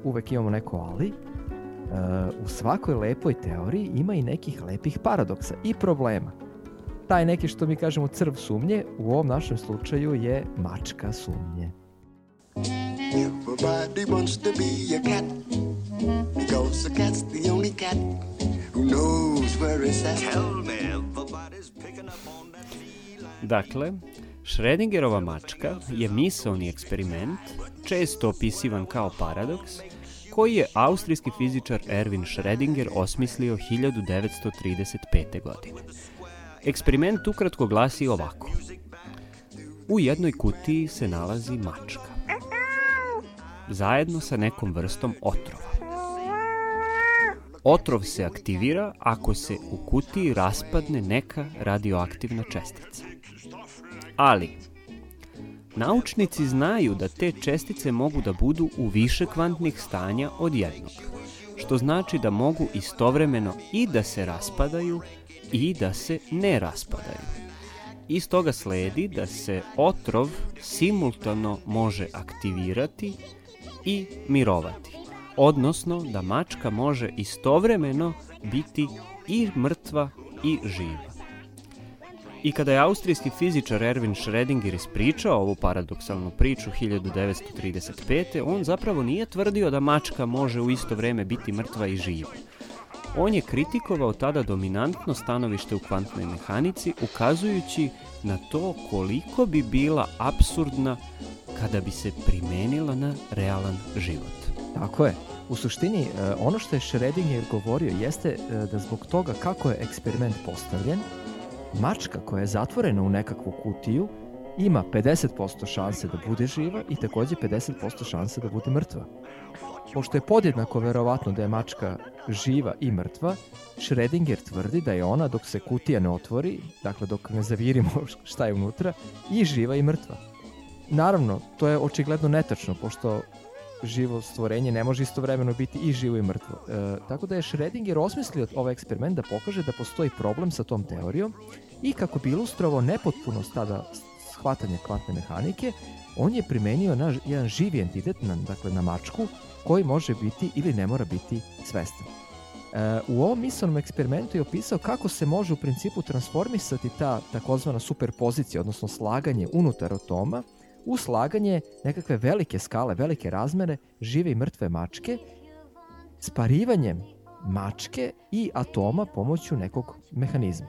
uvek 0.05 0.33
imamo 0.33 0.51
neko 0.51 0.77
ali, 0.77 1.09
uh, 1.09 2.45
u 2.45 2.49
svakoj 2.49 2.95
lepoj 2.95 3.35
teoriji 3.35 3.91
ima 3.95 4.15
i 4.15 4.23
nekih 4.23 4.63
lepih 4.63 4.99
paradoksa 4.99 5.55
i 5.65 5.75
problema. 5.75 6.33
Taj 7.09 7.27
neki 7.27 7.49
što 7.49 7.67
mi 7.67 7.77
kažemo 7.77 8.09
crv 8.09 8.35
sumnje, 8.35 8.85
u 8.99 9.13
ovom 9.13 9.27
našem 9.27 9.57
slučaju 9.57 10.15
je 10.15 10.45
mačka 10.57 11.13
sumnje. 11.13 11.71
Everybody 13.15 14.05
wants 14.07 14.37
to 14.37 14.51
be 14.59 14.97
a 14.97 15.01
cat 15.03 15.25
because 16.35 16.87
a 16.87 16.91
cat's 16.91 17.23
the 17.23 17.51
only 17.51 17.71
cat 17.71 17.97
who 18.73 18.85
knows 18.85 19.57
where 19.61 19.85
it's 19.85 20.05
at. 20.05 20.33
Tell 20.33 20.63
me, 20.63 20.84
Dakle, 23.43 23.93
Schrödingerova 24.45 25.21
mačka 25.21 25.77
je 25.89 26.09
misaoni 26.09 26.69
eksperiment, 26.69 27.41
često 27.85 28.29
opisivan 28.29 28.87
kao 28.87 29.11
paradoks, 29.19 29.73
koji 30.31 30.55
je 30.55 30.67
austrijski 30.75 31.31
fizičar 31.39 31.81
Erwin 31.81 32.25
Schrödinger 32.25 32.89
osmislio 32.95 33.57
1935. 33.57 35.43
godine. 35.43 35.81
Eksperiment 36.65 37.27
ukratko 37.27 37.67
glasi 37.67 38.09
ovako. 38.09 38.51
U 39.89 40.01
jednoj 40.01 40.33
kutiji 40.33 40.89
se 40.89 41.09
nalazi 41.09 41.53
mačka. 41.53 42.15
Zajedno 43.69 44.21
sa 44.21 44.37
nekom 44.37 44.73
vrstom 44.73 45.15
otrova. 45.23 45.74
Otrov 47.65 48.03
se 48.03 48.25
aktivira 48.25 48.95
ako 48.99 49.35
se 49.35 49.57
u 49.71 49.77
kutiji 49.77 50.35
raspadne 50.35 51.03
neka 51.03 51.47
radioaktivna 51.61 52.43
čestica. 52.43 53.05
Ali, 54.17 54.51
naučnici 55.77 56.47
znaju 56.47 56.95
da 56.95 57.09
te 57.09 57.33
čestice 57.33 57.93
mogu 57.93 58.21
da 58.21 58.33
budu 58.33 58.69
u 58.79 58.89
više 58.89 59.27
kvantnih 59.27 59.81
stanja 59.81 60.31
od 60.39 60.55
jednog, 60.55 60.91
što 61.57 61.79
znači 61.79 62.19
da 62.19 62.31
mogu 62.31 62.67
istovremeno 62.75 63.55
i 63.73 63.87
da 63.87 64.03
se 64.03 64.27
raspadaju 64.27 65.01
i 65.53 65.75
da 65.75 65.95
se 65.95 66.19
ne 66.31 66.59
raspadaju. 66.59 67.45
Iz 68.09 68.29
toga 68.29 68.53
sledi 68.53 69.09
da 69.09 69.27
se 69.27 69.63
otrov 69.77 70.31
simultano 70.61 71.59
može 71.67 72.07
aktivirati 72.13 73.13
i 73.85 74.07
mirovati. 74.29 75.04
Odnosno 75.37 76.03
da 76.03 76.23
mačka 76.23 76.71
može 76.71 77.09
istovremeno 77.17 78.13
biti 78.43 78.87
i 79.29 79.49
mrtva 79.57 80.11
i 80.45 80.59
živa. 80.65 81.15
I 82.43 82.53
kada 82.53 82.73
je 82.73 82.79
austrijski 82.79 83.31
fizičar 83.31 83.81
Erwin 83.81 84.15
Schrödinger 84.15 84.75
ispričao 84.75 85.41
ovu 85.41 85.55
paradoksalnu 85.55 86.31
priču 86.31 86.71
1935. 86.81 88.43
on 88.47 88.65
zapravo 88.65 89.03
nije 89.03 89.27
tvrdio 89.27 89.71
da 89.71 89.81
mačka 89.81 90.27
može 90.27 90.61
u 90.61 90.71
isto 90.71 90.95
vreme 90.95 91.25
biti 91.25 91.53
mrtva 91.53 91.87
i 91.87 91.97
živa. 91.97 92.31
On 93.17 93.35
je 93.35 93.41
kritikovao 93.41 94.13
tada 94.13 94.43
dominantno 94.43 95.15
stanovište 95.15 95.75
u 95.75 95.79
kvantnoj 95.79 96.27
mehanici 96.27 96.93
ukazujući 97.03 97.91
na 98.23 98.39
to 98.51 98.75
koliko 98.91 99.47
bi 99.47 99.63
bila 99.63 100.09
absurdna 100.19 100.97
kada 101.61 101.81
bi 101.81 101.91
se 101.91 102.13
primenila 102.27 102.95
na 102.95 103.15
realan 103.31 103.77
život. 103.97 104.44
Tako 104.75 105.07
je. 105.07 105.15
U 105.49 105.57
suštini, 105.57 106.03
e, 106.03 106.35
ono 106.41 106.59
što 106.59 106.77
je 106.77 106.81
Schrödinger 106.81 107.43
govorio 107.51 107.93
jeste 108.01 108.29
e, 108.29 108.67
da 108.73 108.79
zbog 108.79 109.07
toga 109.07 109.33
kako 109.43 109.71
je 109.71 109.79
eksperiment 109.81 110.35
postavljen, 110.47 110.99
mačka 111.81 112.21
koja 112.21 112.41
je 112.41 112.47
zatvorena 112.47 113.03
u 113.03 113.09
nekakvu 113.09 113.53
kutiju 113.63 114.09
ima 114.59 114.85
50% 114.93 115.67
šanse 115.67 116.09
da 116.09 116.19
bude 116.27 116.47
živa 116.47 116.83
i 116.89 116.97
takođe 116.97 117.35
50% 117.35 118.05
šanse 118.05 118.41
da 118.41 118.49
bude 118.49 118.71
mrtva. 118.71 119.05
Pošto 119.95 120.17
je 120.17 120.21
podjednako 120.21 120.81
verovatno 120.81 121.33
da 121.33 121.43
je 121.43 121.49
mačka 121.49 121.97
živa 122.29 122.75
i 122.81 122.91
mrtva, 122.91 123.37
Schrödinger 123.77 124.37
tvrdi 124.49 124.81
da 124.81 124.93
je 124.93 125.05
ona 125.05 125.29
dok 125.29 125.47
se 125.47 125.61
kutija 125.61 126.01
ne 126.01 126.09
otvori, 126.09 126.61
dakle 126.83 127.07
dok 127.07 127.31
ne 127.31 127.43
zavirimo 127.43 127.91
šta 128.25 128.47
je 128.47 128.55
unutra, 128.55 128.93
i 129.31 129.45
živa 129.45 129.77
i 129.77 129.83
mrtva. 129.83 130.17
Naravno, 130.91 131.41
to 131.57 131.69
je 131.69 131.79
očigledno 131.79 132.29
netačno, 132.29 132.75
pošto 132.81 133.21
živo 133.85 134.21
stvorenje 134.23 134.73
ne 134.73 134.85
može 134.85 135.03
istovremeno 135.03 135.53
biti 135.53 135.79
i 135.79 135.93
živo 135.93 136.17
i 136.17 136.23
mrtvo. 136.23 136.59
E, 136.69 136.97
tako 137.09 137.27
da 137.27 137.35
je 137.35 137.43
Schrödinger 137.43 137.99
osmislio 137.99 138.47
ovaj 138.55 138.73
eksperiment 138.73 139.17
da 139.17 139.23
pokaže 139.23 139.63
da 139.63 139.73
postoji 139.79 140.11
problem 140.19 140.51
sa 140.51 140.65
tom 140.65 140.85
teorijom 140.85 141.33
i 141.83 141.93
kako 141.93 142.19
bi 142.19 142.31
ilustrovao 142.31 142.81
nepotpunost 142.81 143.55
tada 143.55 143.85
shvatanja 144.33 144.79
kvantne 144.87 145.15
mehanike, 145.15 145.73
on 146.17 146.35
je 146.35 146.43
primenio 146.43 146.95
na 146.95 147.15
jedan 147.27 147.49
živi 147.49 147.81
entitet, 147.81 148.17
na, 148.23 148.37
dakle 148.37 148.71
na 148.71 148.83
mačku, 148.83 149.27
koji 149.67 149.85
može 149.85 150.15
biti 150.15 150.51
ili 150.55 150.73
ne 150.73 150.87
mora 150.87 151.05
biti 151.05 151.41
svestan. 151.65 152.07
E, 152.73 153.01
u 153.09 153.23
ovom 153.23 153.41
misalnom 153.41 153.77
eksperimentu 153.77 154.37
je 154.37 154.43
opisao 154.43 154.79
kako 154.79 155.09
se 155.09 155.27
može 155.27 155.53
u 155.53 155.57
principu 155.57 156.03
transformisati 156.03 156.89
ta 156.99 157.21
takozvana 157.33 157.79
superpozicija, 157.79 158.61
odnosno 158.61 158.89
slaganje 158.89 159.49
unutar 159.53 159.95
atoma, 159.95 160.43
u 160.87 160.97
slaganje 160.97 161.61
nekakve 161.85 162.17
velike 162.17 162.59
skale, 162.59 162.95
velike 162.95 163.31
razmere 163.31 163.77
žive 164.01 164.31
i 164.31 164.35
mrtve 164.35 164.69
mačke, 164.69 165.19
sparivanjem 166.19 167.03
mačke 167.47 168.13
i 168.31 168.51
atoma 168.55 169.07
pomoću 169.07 169.57
nekog 169.57 169.97
mehanizma. 170.11 170.69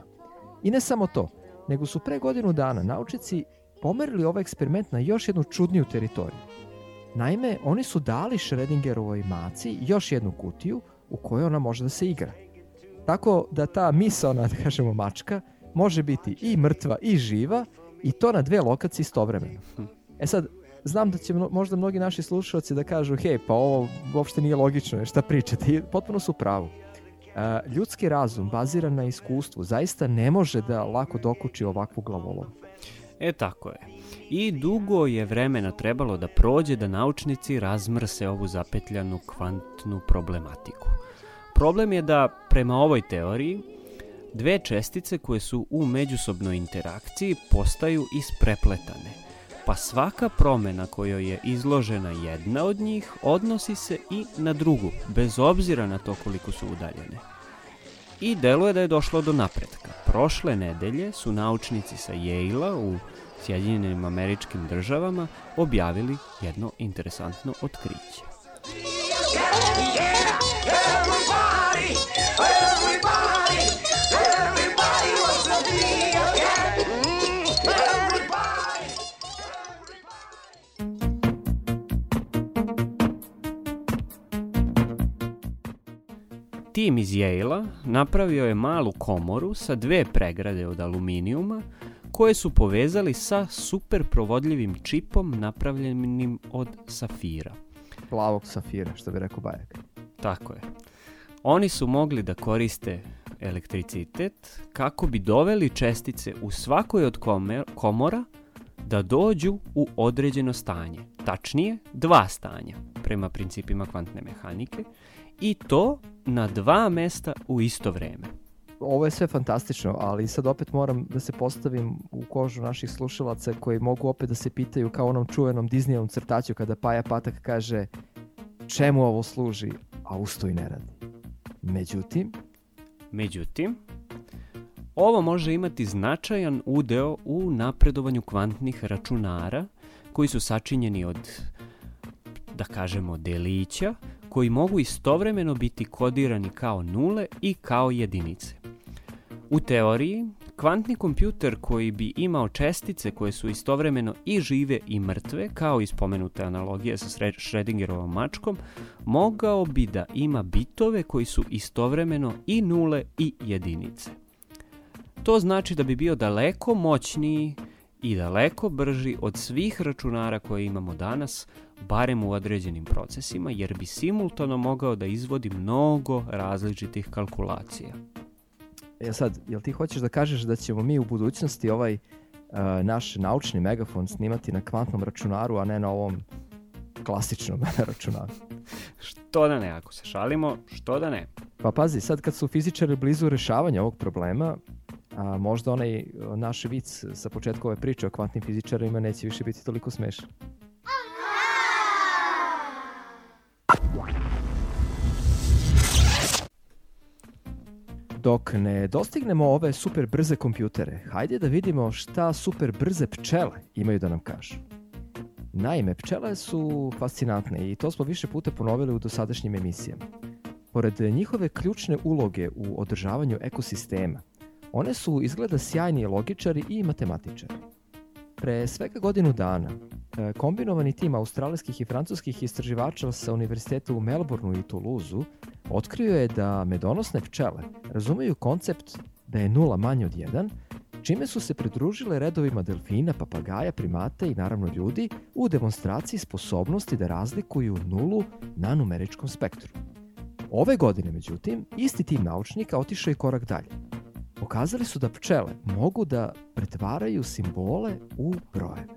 I 0.64 0.72
ne 0.72 0.80
samo 0.80 1.08
to, 1.08 1.30
nego 1.68 1.86
su 1.86 2.00
pre 2.00 2.20
godinu 2.20 2.54
dana 2.54 2.84
naučnici 2.84 3.44
pomerili 3.82 4.26
ovaj 4.26 4.42
eksperiment 4.42 4.92
na 4.92 5.00
još 5.00 5.28
jednu 5.28 5.44
čudniju 5.44 5.86
teritoriju. 5.92 6.40
Naime, 7.16 7.58
oni 7.64 7.84
su 7.84 8.00
dali 8.00 8.38
Schrödingerovoj 8.38 9.26
maci 9.26 9.78
još 9.82 10.12
jednu 10.12 10.32
kutiju 10.32 10.82
u 11.10 11.18
kojoj 11.18 11.46
ona 11.46 11.60
može 11.60 11.84
da 11.84 11.90
se 11.90 12.08
igra. 12.08 12.32
Tako 13.06 13.48
da 13.52 13.66
ta 13.66 13.92
misaona, 13.92 14.48
da 14.48 14.56
kažemo, 14.64 14.94
mačka 14.94 15.42
može 15.74 16.04
biti 16.04 16.38
i 16.42 16.58
mrtva 16.58 16.98
i 17.02 17.18
živa 17.18 17.66
i 18.04 18.12
to 18.12 18.32
na 18.32 18.42
dve 18.42 18.62
lokacije 18.62 19.04
istovremeno. 19.04 19.60
E 20.20 20.28
sad, 20.28 20.48
znam 20.84 21.12
da 21.12 21.18
će 21.18 21.34
mno, 21.34 21.50
možda 21.52 21.76
mnogi 21.76 22.00
naši 22.00 22.22
slušalci 22.22 22.74
da 22.74 22.84
kažu 22.84 23.16
hej, 23.16 23.40
pa 23.48 23.54
ovo 23.54 23.88
uopšte 24.16 24.42
nije 24.42 24.56
logično, 24.56 25.06
šta 25.06 25.22
pričate, 25.22 25.72
i 25.72 25.82
potpuno 25.92 26.20
su 26.20 26.34
pravu. 26.34 26.66
Uh, 26.66 27.74
ljudski 27.74 28.10
razum 28.10 28.50
baziran 28.50 28.96
na 28.96 29.04
iskustvu 29.04 29.64
zaista 29.64 30.08
ne 30.08 30.32
može 30.32 30.62
da 30.62 30.84
lako 30.84 31.18
dokuči 31.18 31.66
ovakvu 31.66 32.04
glavolovu. 32.04 32.52
E 33.20 33.32
tako 33.32 33.70
je. 33.70 33.80
I 34.30 34.52
dugo 34.52 35.06
je 35.06 35.26
vremena 35.26 35.72
trebalo 35.72 36.18
da 36.18 36.28
prođe 36.28 36.76
da 36.76 36.88
naučnici 36.88 37.60
razmrse 37.60 38.30
ovu 38.30 38.48
zapetljanu 38.48 39.20
kvantnu 39.26 40.00
problematiku. 40.08 40.88
Problem 41.56 41.94
je 41.94 42.02
da, 42.02 42.28
prema 42.50 42.76
ovoj 42.76 43.02
teoriji, 43.10 43.62
dve 44.34 44.60
čestice 44.60 45.18
koje 45.18 45.40
su 45.40 45.68
u 45.70 45.86
međusobnoj 45.86 46.58
interakciji 46.58 47.36
postaju 47.52 48.04
isprepletane– 48.18 49.12
pa 49.66 49.76
svaka 49.76 50.30
promena 50.30 50.86
kojoj 50.88 51.30
je 51.30 51.40
izložena 51.44 52.10
jedna 52.10 52.64
od 52.64 52.80
njih 52.80 53.14
odnosi 53.22 53.76
se 53.76 53.98
i 54.10 54.26
na 54.38 54.54
drugu, 54.54 54.92
bez 55.08 55.40
obzira 55.40 55.88
na 55.88 55.98
to 55.98 56.16
koliko 56.24 56.52
su 56.52 56.66
udaljene. 56.66 57.20
I 58.20 58.36
deluje 58.36 58.74
da 58.74 58.82
je 58.82 58.88
došlo 58.88 59.22
do 59.22 59.34
napretka. 59.34 59.90
Prošle 60.06 60.56
nedelje 60.56 61.12
su 61.12 61.32
naučnici 61.32 61.98
sa 61.98 62.14
Yale-a 62.14 62.76
u 62.76 62.98
Sjedinjenim 63.46 64.06
američkim 64.06 64.68
državama 64.68 65.28
objavili 65.58 66.18
jedno 66.42 66.72
interesantno 66.78 67.54
otkriće. 67.62 68.22
Yeah, 69.96 70.40
everybody, 70.66 71.96
everybody, 72.40 73.05
Tim 86.76 86.98
iz 86.98 87.10
Yale-a 87.10 87.66
napravio 87.86 88.46
je 88.46 88.56
malu 88.56 88.92
komoru 88.98 89.54
sa 89.54 89.76
dve 89.76 90.06
pregrade 90.14 90.68
od 90.68 90.80
aluminijuma 90.80 91.62
koje 92.12 92.34
su 92.34 92.50
povezali 92.50 93.14
sa 93.14 93.48
super 93.48 94.04
provodljivim 94.04 94.76
čipom 94.84 95.36
napravljenim 95.38 96.40
od 96.52 96.68
safira. 96.88 97.54
Plavog 98.10 98.46
safira, 98.46 98.96
što 98.96 99.12
bi 99.12 99.20
rekao 99.20 99.40
Bajak. 99.40 99.74
Tako 100.22 100.54
je. 100.54 100.62
Oni 101.44 101.70
su 101.70 101.88
mogli 101.88 102.24
da 102.24 102.34
koriste 102.34 103.02
elektricitet 103.40 104.62
kako 104.74 105.08
bi 105.08 105.20
doveli 105.20 105.70
čestice 105.70 106.34
u 106.42 106.52
svakoj 106.52 107.06
od 107.06 107.18
komora 107.76 108.24
da 108.86 109.02
dođu 109.02 109.60
u 109.76 109.88
određeno 109.96 110.54
stanje. 110.54 111.00
Tačnije, 111.26 111.78
dva 111.94 112.28
stanja 112.28 112.78
prema 113.04 113.30
principima 113.30 113.86
kvantne 113.86 114.22
mehanike 114.22 114.84
i 115.42 115.54
to 115.54 116.00
na 116.26 116.48
dva 116.48 116.90
mesta 116.90 117.34
u 117.48 117.62
isto 117.62 117.92
vreme. 117.92 118.28
Ovo 118.80 119.06
je 119.06 119.12
sve 119.12 119.28
fantastično, 119.28 119.98
ali 120.00 120.28
sad 120.28 120.48
opet 120.48 120.74
moram 120.74 121.06
da 121.10 121.20
se 121.20 121.32
postavim 121.32 121.96
u 122.12 122.24
kožu 122.30 122.62
naših 122.62 122.92
slušalaca 122.92 123.54
koji 123.60 123.80
mogu 123.80 124.08
opet 124.08 124.30
da 124.30 124.36
se 124.36 124.50
pitaju 124.50 124.90
kao 124.90 125.08
onom 125.08 125.26
čuvenom 125.26 125.70
Disneyovom 125.70 126.10
crtaću 126.10 126.54
kada 126.54 126.76
Paja 126.76 127.04
Patak 127.04 127.42
kaže 127.42 127.86
čemu 128.68 129.04
ovo 129.04 129.24
služi, 129.24 129.72
a 130.04 130.18
usto 130.18 130.48
i 130.48 130.54
ne 130.54 130.70
radi. 130.70 131.16
Međutim, 131.62 132.32
Međutim, 133.16 133.76
ovo 134.96 135.22
može 135.22 135.54
imati 135.54 135.86
značajan 135.86 136.62
udeo 136.66 137.18
u 137.26 137.52
napredovanju 137.52 138.22
kvantnih 138.22 138.84
računara 138.84 139.66
koji 140.14 140.28
su 140.28 140.40
sačinjeni 140.40 141.06
od, 141.06 141.30
da 142.56 142.64
kažemo, 142.64 143.18
delića 143.18 143.96
koji 144.36 144.50
mogu 144.50 144.80
istovremeno 144.80 145.54
biti 145.54 145.86
kodirani 145.86 146.50
kao 146.50 146.84
nule 146.84 147.26
i 147.42 147.54
kao 147.54 147.92
jedinice. 147.92 148.56
U 149.50 149.60
teoriji, 149.60 150.26
kvantni 150.56 150.96
kompjuter 150.96 151.56
koji 151.62 151.92
bi 151.92 152.14
imao 152.18 152.50
čestice 152.50 153.12
koje 153.12 153.32
su 153.32 153.50
istovremeno 153.50 154.16
i 154.26 154.42
žive 154.42 154.80
i 154.88 155.00
mrtve, 155.00 155.50
kao 155.54 155.82
i 155.82 155.88
spomenute 155.88 156.44
analogije 156.44 156.98
sa 156.98 157.06
Schrödingerovom 157.06 158.14
mačkom, 158.14 158.58
mogao 159.06 159.66
bi 159.66 159.88
da 159.88 160.06
ima 160.14 160.44
bitove 160.44 161.04
koji 161.04 161.26
su 161.26 161.44
istovremeno 161.50 162.34
i 162.48 162.62
nule 162.62 163.04
i 163.18 163.34
jedinice. 163.42 164.12
To 165.24 165.40
znači 165.40 165.76
da 165.76 165.84
bi 165.84 165.96
bio 165.96 166.16
daleko 166.16 166.74
moćniji 166.74 167.56
i 168.02 168.16
daleko 168.16 168.70
brži 168.70 169.18
od 169.22 169.38
svih 169.38 169.82
računara 169.82 170.40
koje 170.40 170.66
imamo 170.66 170.94
danas, 170.94 171.48
barem 171.90 172.24
u 172.24 172.32
određenim 172.32 172.86
procesima, 172.86 173.52
jer 173.52 173.78
bi 173.78 173.86
simultano 173.86 174.58
mogao 174.58 174.96
da 174.96 175.06
izvodi 175.06 175.50
mnogo 175.50 176.24
različitih 176.30 177.08
kalkulacija. 177.10 177.94
E 179.00 179.14
sad, 179.14 179.40
jel 179.48 179.62
ti 179.62 179.72
hoćeš 179.72 180.02
da 180.02 180.10
kažeš 180.10 180.42
da 180.42 180.56
ćemo 180.56 180.84
mi 180.84 181.00
u 181.00 181.06
budućnosti 181.06 181.70
ovaj 181.70 181.94
uh, 181.94 182.00
naš 182.84 183.16
naučni 183.16 183.60
megafon 183.60 184.08
snimati 184.08 184.52
na 184.52 184.62
kvantnom 184.62 185.04
računaru, 185.04 185.58
a 185.58 185.66
ne 185.66 185.80
na 185.80 185.90
ovom 185.90 186.22
klasičnom 187.04 187.62
računaru? 187.88 188.34
Što 189.00 189.48
da 189.48 189.60
ne, 189.60 189.70
ako 189.70 189.94
se 189.94 190.06
šalimo, 190.06 190.58
što 190.66 191.00
da 191.00 191.10
ne. 191.10 191.28
Pa 191.58 191.72
pazi, 191.72 192.02
sad 192.02 192.22
kad 192.22 192.34
su 192.34 192.48
fizičari 192.48 192.96
blizu 192.96 193.30
rešavanja 193.30 193.82
ovog 193.82 193.98
problema, 193.98 194.58
a 195.16 195.38
možda 195.38 195.72
onaj 195.72 196.06
naš 196.36 196.66
vic 196.66 197.04
sa 197.14 197.30
početka 197.30 197.68
ove 197.68 197.76
priče 197.76 198.08
o 198.08 198.10
kvantnim 198.10 198.44
fizičarima 198.44 199.00
neće 199.00 199.28
više 199.28 199.44
biti 199.44 199.66
toliko 199.66 199.92
smešan. 199.92 200.30
Dok 208.18 208.54
ne 208.54 208.88
dostignemo 208.88 209.46
ove 209.46 209.74
super 209.74 210.08
brze 210.08 210.36
kompjutere, 210.36 211.00
hajde 211.12 211.40
da 211.40 211.48
vidimo 211.48 211.92
šta 211.92 212.34
super 212.34 212.72
brze 212.72 213.08
pčele 213.08 213.62
imaju 213.76 214.00
da 214.00 214.10
nam 214.10 214.20
kažu. 214.20 214.56
Naime, 215.58 215.94
pčele 215.94 216.36
su 216.36 216.92
fascinantne 217.00 217.72
i 217.72 217.76
to 217.76 217.92
smo 217.92 218.06
više 218.06 218.28
puta 218.28 218.52
ponovili 218.52 218.94
u 218.94 219.00
dosadašnjim 219.00 219.56
emisijama. 219.56 220.06
Pored 220.72 221.00
njihove 221.00 221.50
ključne 221.50 221.98
uloge 222.04 222.50
u 222.56 222.82
održavanju 222.82 223.38
ekosistema, 223.42 224.22
one 224.72 224.94
su 224.94 225.22
izgleda 225.22 225.58
sjajni 225.58 226.06
logičari 226.06 226.64
i 226.70 226.84
matematičari. 226.84 227.54
Pre 228.36 228.68
svega 228.68 229.00
godinu 229.00 229.34
dana, 229.34 229.70
e, 230.18 230.34
kombinovani 230.34 230.94
tim 230.94 231.16
australijskih 231.16 231.82
i 231.82 231.86
francuskih 231.86 232.44
istraživača 232.44 233.12
sa 233.12 233.34
univerziteta 233.34 233.94
u 233.94 234.00
Melbourneu 234.00 234.54
i 234.54 234.64
Toulouseu 234.64 235.24
otkrio 235.70 236.16
je 236.16 236.28
da 236.28 236.64
medonosne 236.64 237.22
pčele 237.22 237.64
razumeju 237.94 238.36
koncept 238.36 238.98
da 239.28 239.40
je 239.40 239.50
nula 239.50 239.78
manje 239.78 240.06
od 240.06 240.14
1, 240.16 240.50
čime 241.06 241.28
su 241.28 241.40
se 241.40 241.54
pridružile 241.54 242.20
redovima 242.20 242.62
delfina, 242.62 243.14
papagaja, 243.14 243.72
primata 243.72 244.26
i 244.26 244.36
naravno 244.36 244.68
ljudi 244.76 245.10
u 245.36 245.50
demonstraciji 245.50 246.20
sposobnosti 246.20 246.98
da 246.98 247.08
razlikuju 247.08 247.78
nulu 247.86 248.24
na 248.56 248.76
numeričkom 248.76 249.30
spektru. 249.30 249.70
Ove 250.52 250.78
godine, 250.78 251.12
međutim, 251.12 251.66
isti 251.78 252.04
tim 252.04 252.24
naučnika 252.24 252.78
otišao 252.78 253.12
je 253.12 253.16
korak 253.16 253.46
dalje. 253.46 253.68
Pokazali 254.36 254.86
su 254.86 255.00
da 255.00 255.10
pčele 255.10 255.54
mogu 255.64 256.06
da 256.06 256.34
pretvaraju 256.56 257.24
simbole 257.24 257.98
u 258.18 258.34
brojeve. 258.54 258.88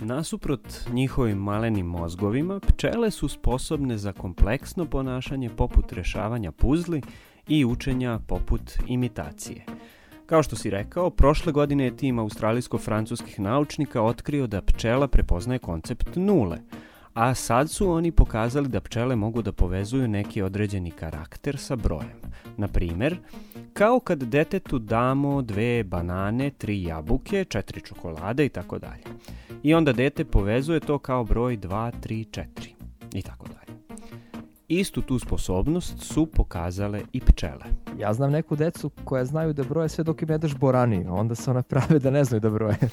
Nasuprot 0.00 0.68
njihovim 0.92 1.38
malenim 1.38 1.86
mozgovima, 1.86 2.60
pčele 2.60 3.10
su 3.10 3.28
sposobne 3.28 3.98
za 3.98 4.12
kompleksno 4.12 4.84
ponašanje 4.84 5.50
poput 5.50 5.92
rešavanja 5.92 6.52
puzli 6.52 7.02
i 7.48 7.64
učenja 7.64 8.18
poput 8.26 8.72
imitacije. 8.86 9.64
Kao 10.26 10.42
što 10.42 10.56
si 10.56 10.70
rekao, 10.70 11.10
prošle 11.10 11.52
godine 11.52 11.84
je 11.84 11.96
tim 11.96 12.18
australijsko-francuskih 12.18 13.40
naučnika 13.40 14.02
otkrio 14.02 14.46
da 14.46 14.62
pčela 14.62 15.08
prepoznaje 15.08 15.58
koncept 15.58 16.16
nule, 16.16 16.58
a 17.14 17.34
sad 17.34 17.70
su 17.70 17.90
oni 17.90 18.12
pokazali 18.12 18.68
da 18.68 18.80
pčele 18.80 19.16
mogu 19.16 19.42
da 19.42 19.52
povezuju 19.52 20.08
neki 20.08 20.42
određeni 20.42 20.90
karakter 20.90 21.58
sa 21.58 21.76
brojem. 21.76 22.20
Na 22.56 22.68
primer, 22.68 23.18
kao 23.72 24.00
kad 24.00 24.22
detetu 24.22 24.78
damo 24.78 25.42
dve 25.42 25.84
banane, 25.84 26.50
tri 26.50 26.82
jabuke, 26.82 27.44
četiri 27.44 27.80
čokolade 27.80 28.46
i 28.46 28.48
tako 28.48 28.78
dalje. 28.78 29.04
I 29.62 29.74
onda 29.74 29.92
dete 29.92 30.24
povezuje 30.24 30.80
to 30.80 30.98
kao 30.98 31.24
broj 31.24 31.56
2, 31.58 31.92
3, 32.02 32.26
4 32.26 32.44
i 33.14 33.22
tako 33.22 33.46
dalje. 33.46 33.78
Istu 34.68 35.02
tu 35.02 35.18
sposobnost 35.18 35.98
su 36.00 36.26
pokazale 36.26 37.02
i 37.12 37.20
pčele. 37.20 37.83
Ja 37.98 38.12
znam 38.12 38.32
neku 38.32 38.56
decu 38.56 38.90
koja 39.04 39.24
znaju 39.24 39.52
da 39.52 39.64
broje 39.64 39.88
sve 39.88 40.04
dok 40.04 40.22
im 40.22 40.28
ne 40.28 40.38
daš 40.38 40.54
borani, 40.54 41.06
onda 41.08 41.34
se 41.34 41.50
ona 41.50 41.62
prave 41.62 41.98
da 41.98 42.10
ne 42.10 42.24
znaju 42.24 42.40
da 42.40 42.50
broje. 42.50 42.78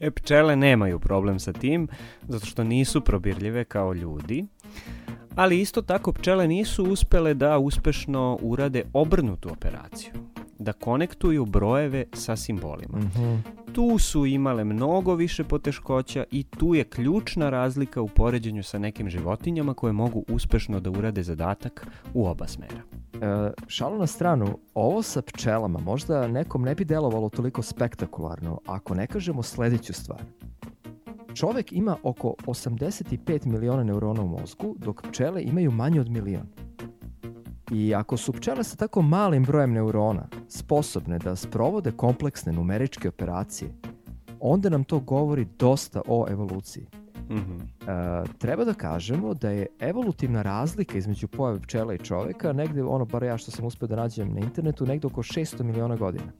E, 0.00 0.10
pčele 0.10 0.56
nemaju 0.56 0.98
problem 0.98 1.38
sa 1.38 1.52
tim, 1.52 1.88
zato 2.28 2.46
što 2.46 2.64
nisu 2.64 3.00
probirljive 3.00 3.64
kao 3.64 3.92
ljudi, 3.92 4.46
ali 5.34 5.60
isto 5.60 5.82
tako 5.82 6.12
pčele 6.12 6.48
nisu 6.48 6.84
uspele 6.84 7.34
da 7.34 7.58
uspešno 7.58 8.38
urade 8.42 8.84
obrnutu 8.92 9.48
operaciju, 9.52 10.12
da 10.62 10.72
konektuju 10.72 11.44
brojeve 11.44 12.04
sa 12.12 12.36
simbolima. 12.36 12.98
Mhm. 12.98 13.34
Tu 13.72 13.98
su 13.98 14.26
imale 14.26 14.64
mnogo 14.64 15.14
više 15.14 15.44
poteškoća 15.44 16.24
i 16.30 16.42
tu 16.42 16.74
je 16.74 16.84
ključna 16.84 17.50
razlika 17.50 18.02
u 18.02 18.08
poređenju 18.08 18.62
sa 18.62 18.78
nekim 18.78 19.10
životinjama 19.10 19.74
koje 19.74 19.92
mogu 19.92 20.24
uspešno 20.28 20.80
da 20.80 20.90
urade 20.90 21.22
zadatak 21.22 21.86
u 22.14 22.26
oba 22.26 22.46
smera. 22.46 22.82
E, 23.14 23.52
šalu 23.66 23.98
na 23.98 24.06
stranu, 24.06 24.58
ovo 24.74 25.02
sa 25.02 25.22
pčelama 25.22 25.78
možda 25.78 26.28
nekom 26.28 26.62
ne 26.62 26.74
bi 26.74 26.84
delovalo 26.84 27.28
toliko 27.28 27.62
spektakularno 27.62 28.60
ako 28.66 28.94
ne 28.94 29.06
kažemo 29.06 29.42
sledeću 29.42 29.92
stvar. 29.92 30.22
Čovek 31.34 31.72
ima 31.72 31.96
oko 32.02 32.34
85 32.46 33.46
miliona 33.46 33.84
neurona 33.84 34.22
u 34.22 34.28
mozgu, 34.28 34.74
dok 34.78 35.02
pčele 35.02 35.42
imaju 35.42 35.70
manje 35.70 36.00
od 36.00 36.08
milion. 36.08 36.46
I 37.72 37.94
ako 37.94 38.16
su 38.16 38.32
pčele 38.32 38.64
sa 38.64 38.76
tako 38.76 39.02
malim 39.02 39.44
brojem 39.44 39.72
neurona 39.72 40.28
sposobne 40.48 41.18
da 41.18 41.36
sprovode 41.36 41.92
kompleksne 41.92 42.52
numeričke 42.52 43.08
operacije, 43.08 43.70
onda 44.40 44.68
nam 44.68 44.84
to 44.84 44.98
govori 44.98 45.46
dosta 45.58 46.00
o 46.08 46.26
evoluciji. 46.30 46.86
Mhm. 47.30 47.56
E, 47.56 48.24
treba 48.38 48.64
da 48.64 48.74
kažemo 48.74 49.34
da 49.34 49.50
je 49.50 49.66
evolutivna 49.80 50.42
razlika 50.42 50.98
između 50.98 51.28
pojave 51.28 51.60
pčela 51.60 51.94
i 51.94 51.98
čoveka 51.98 52.52
negde, 52.52 52.82
ono, 52.82 53.04
bar 53.04 53.22
ja 53.22 53.38
što 53.38 53.50
sam 53.50 53.64
uspeo 53.64 53.88
da 53.88 53.96
nađem 53.96 54.34
na 54.34 54.40
internetu, 54.40 54.86
negde 54.86 55.06
oko 55.06 55.22
600 55.22 55.62
miliona 55.62 55.96
godina. 55.96 56.32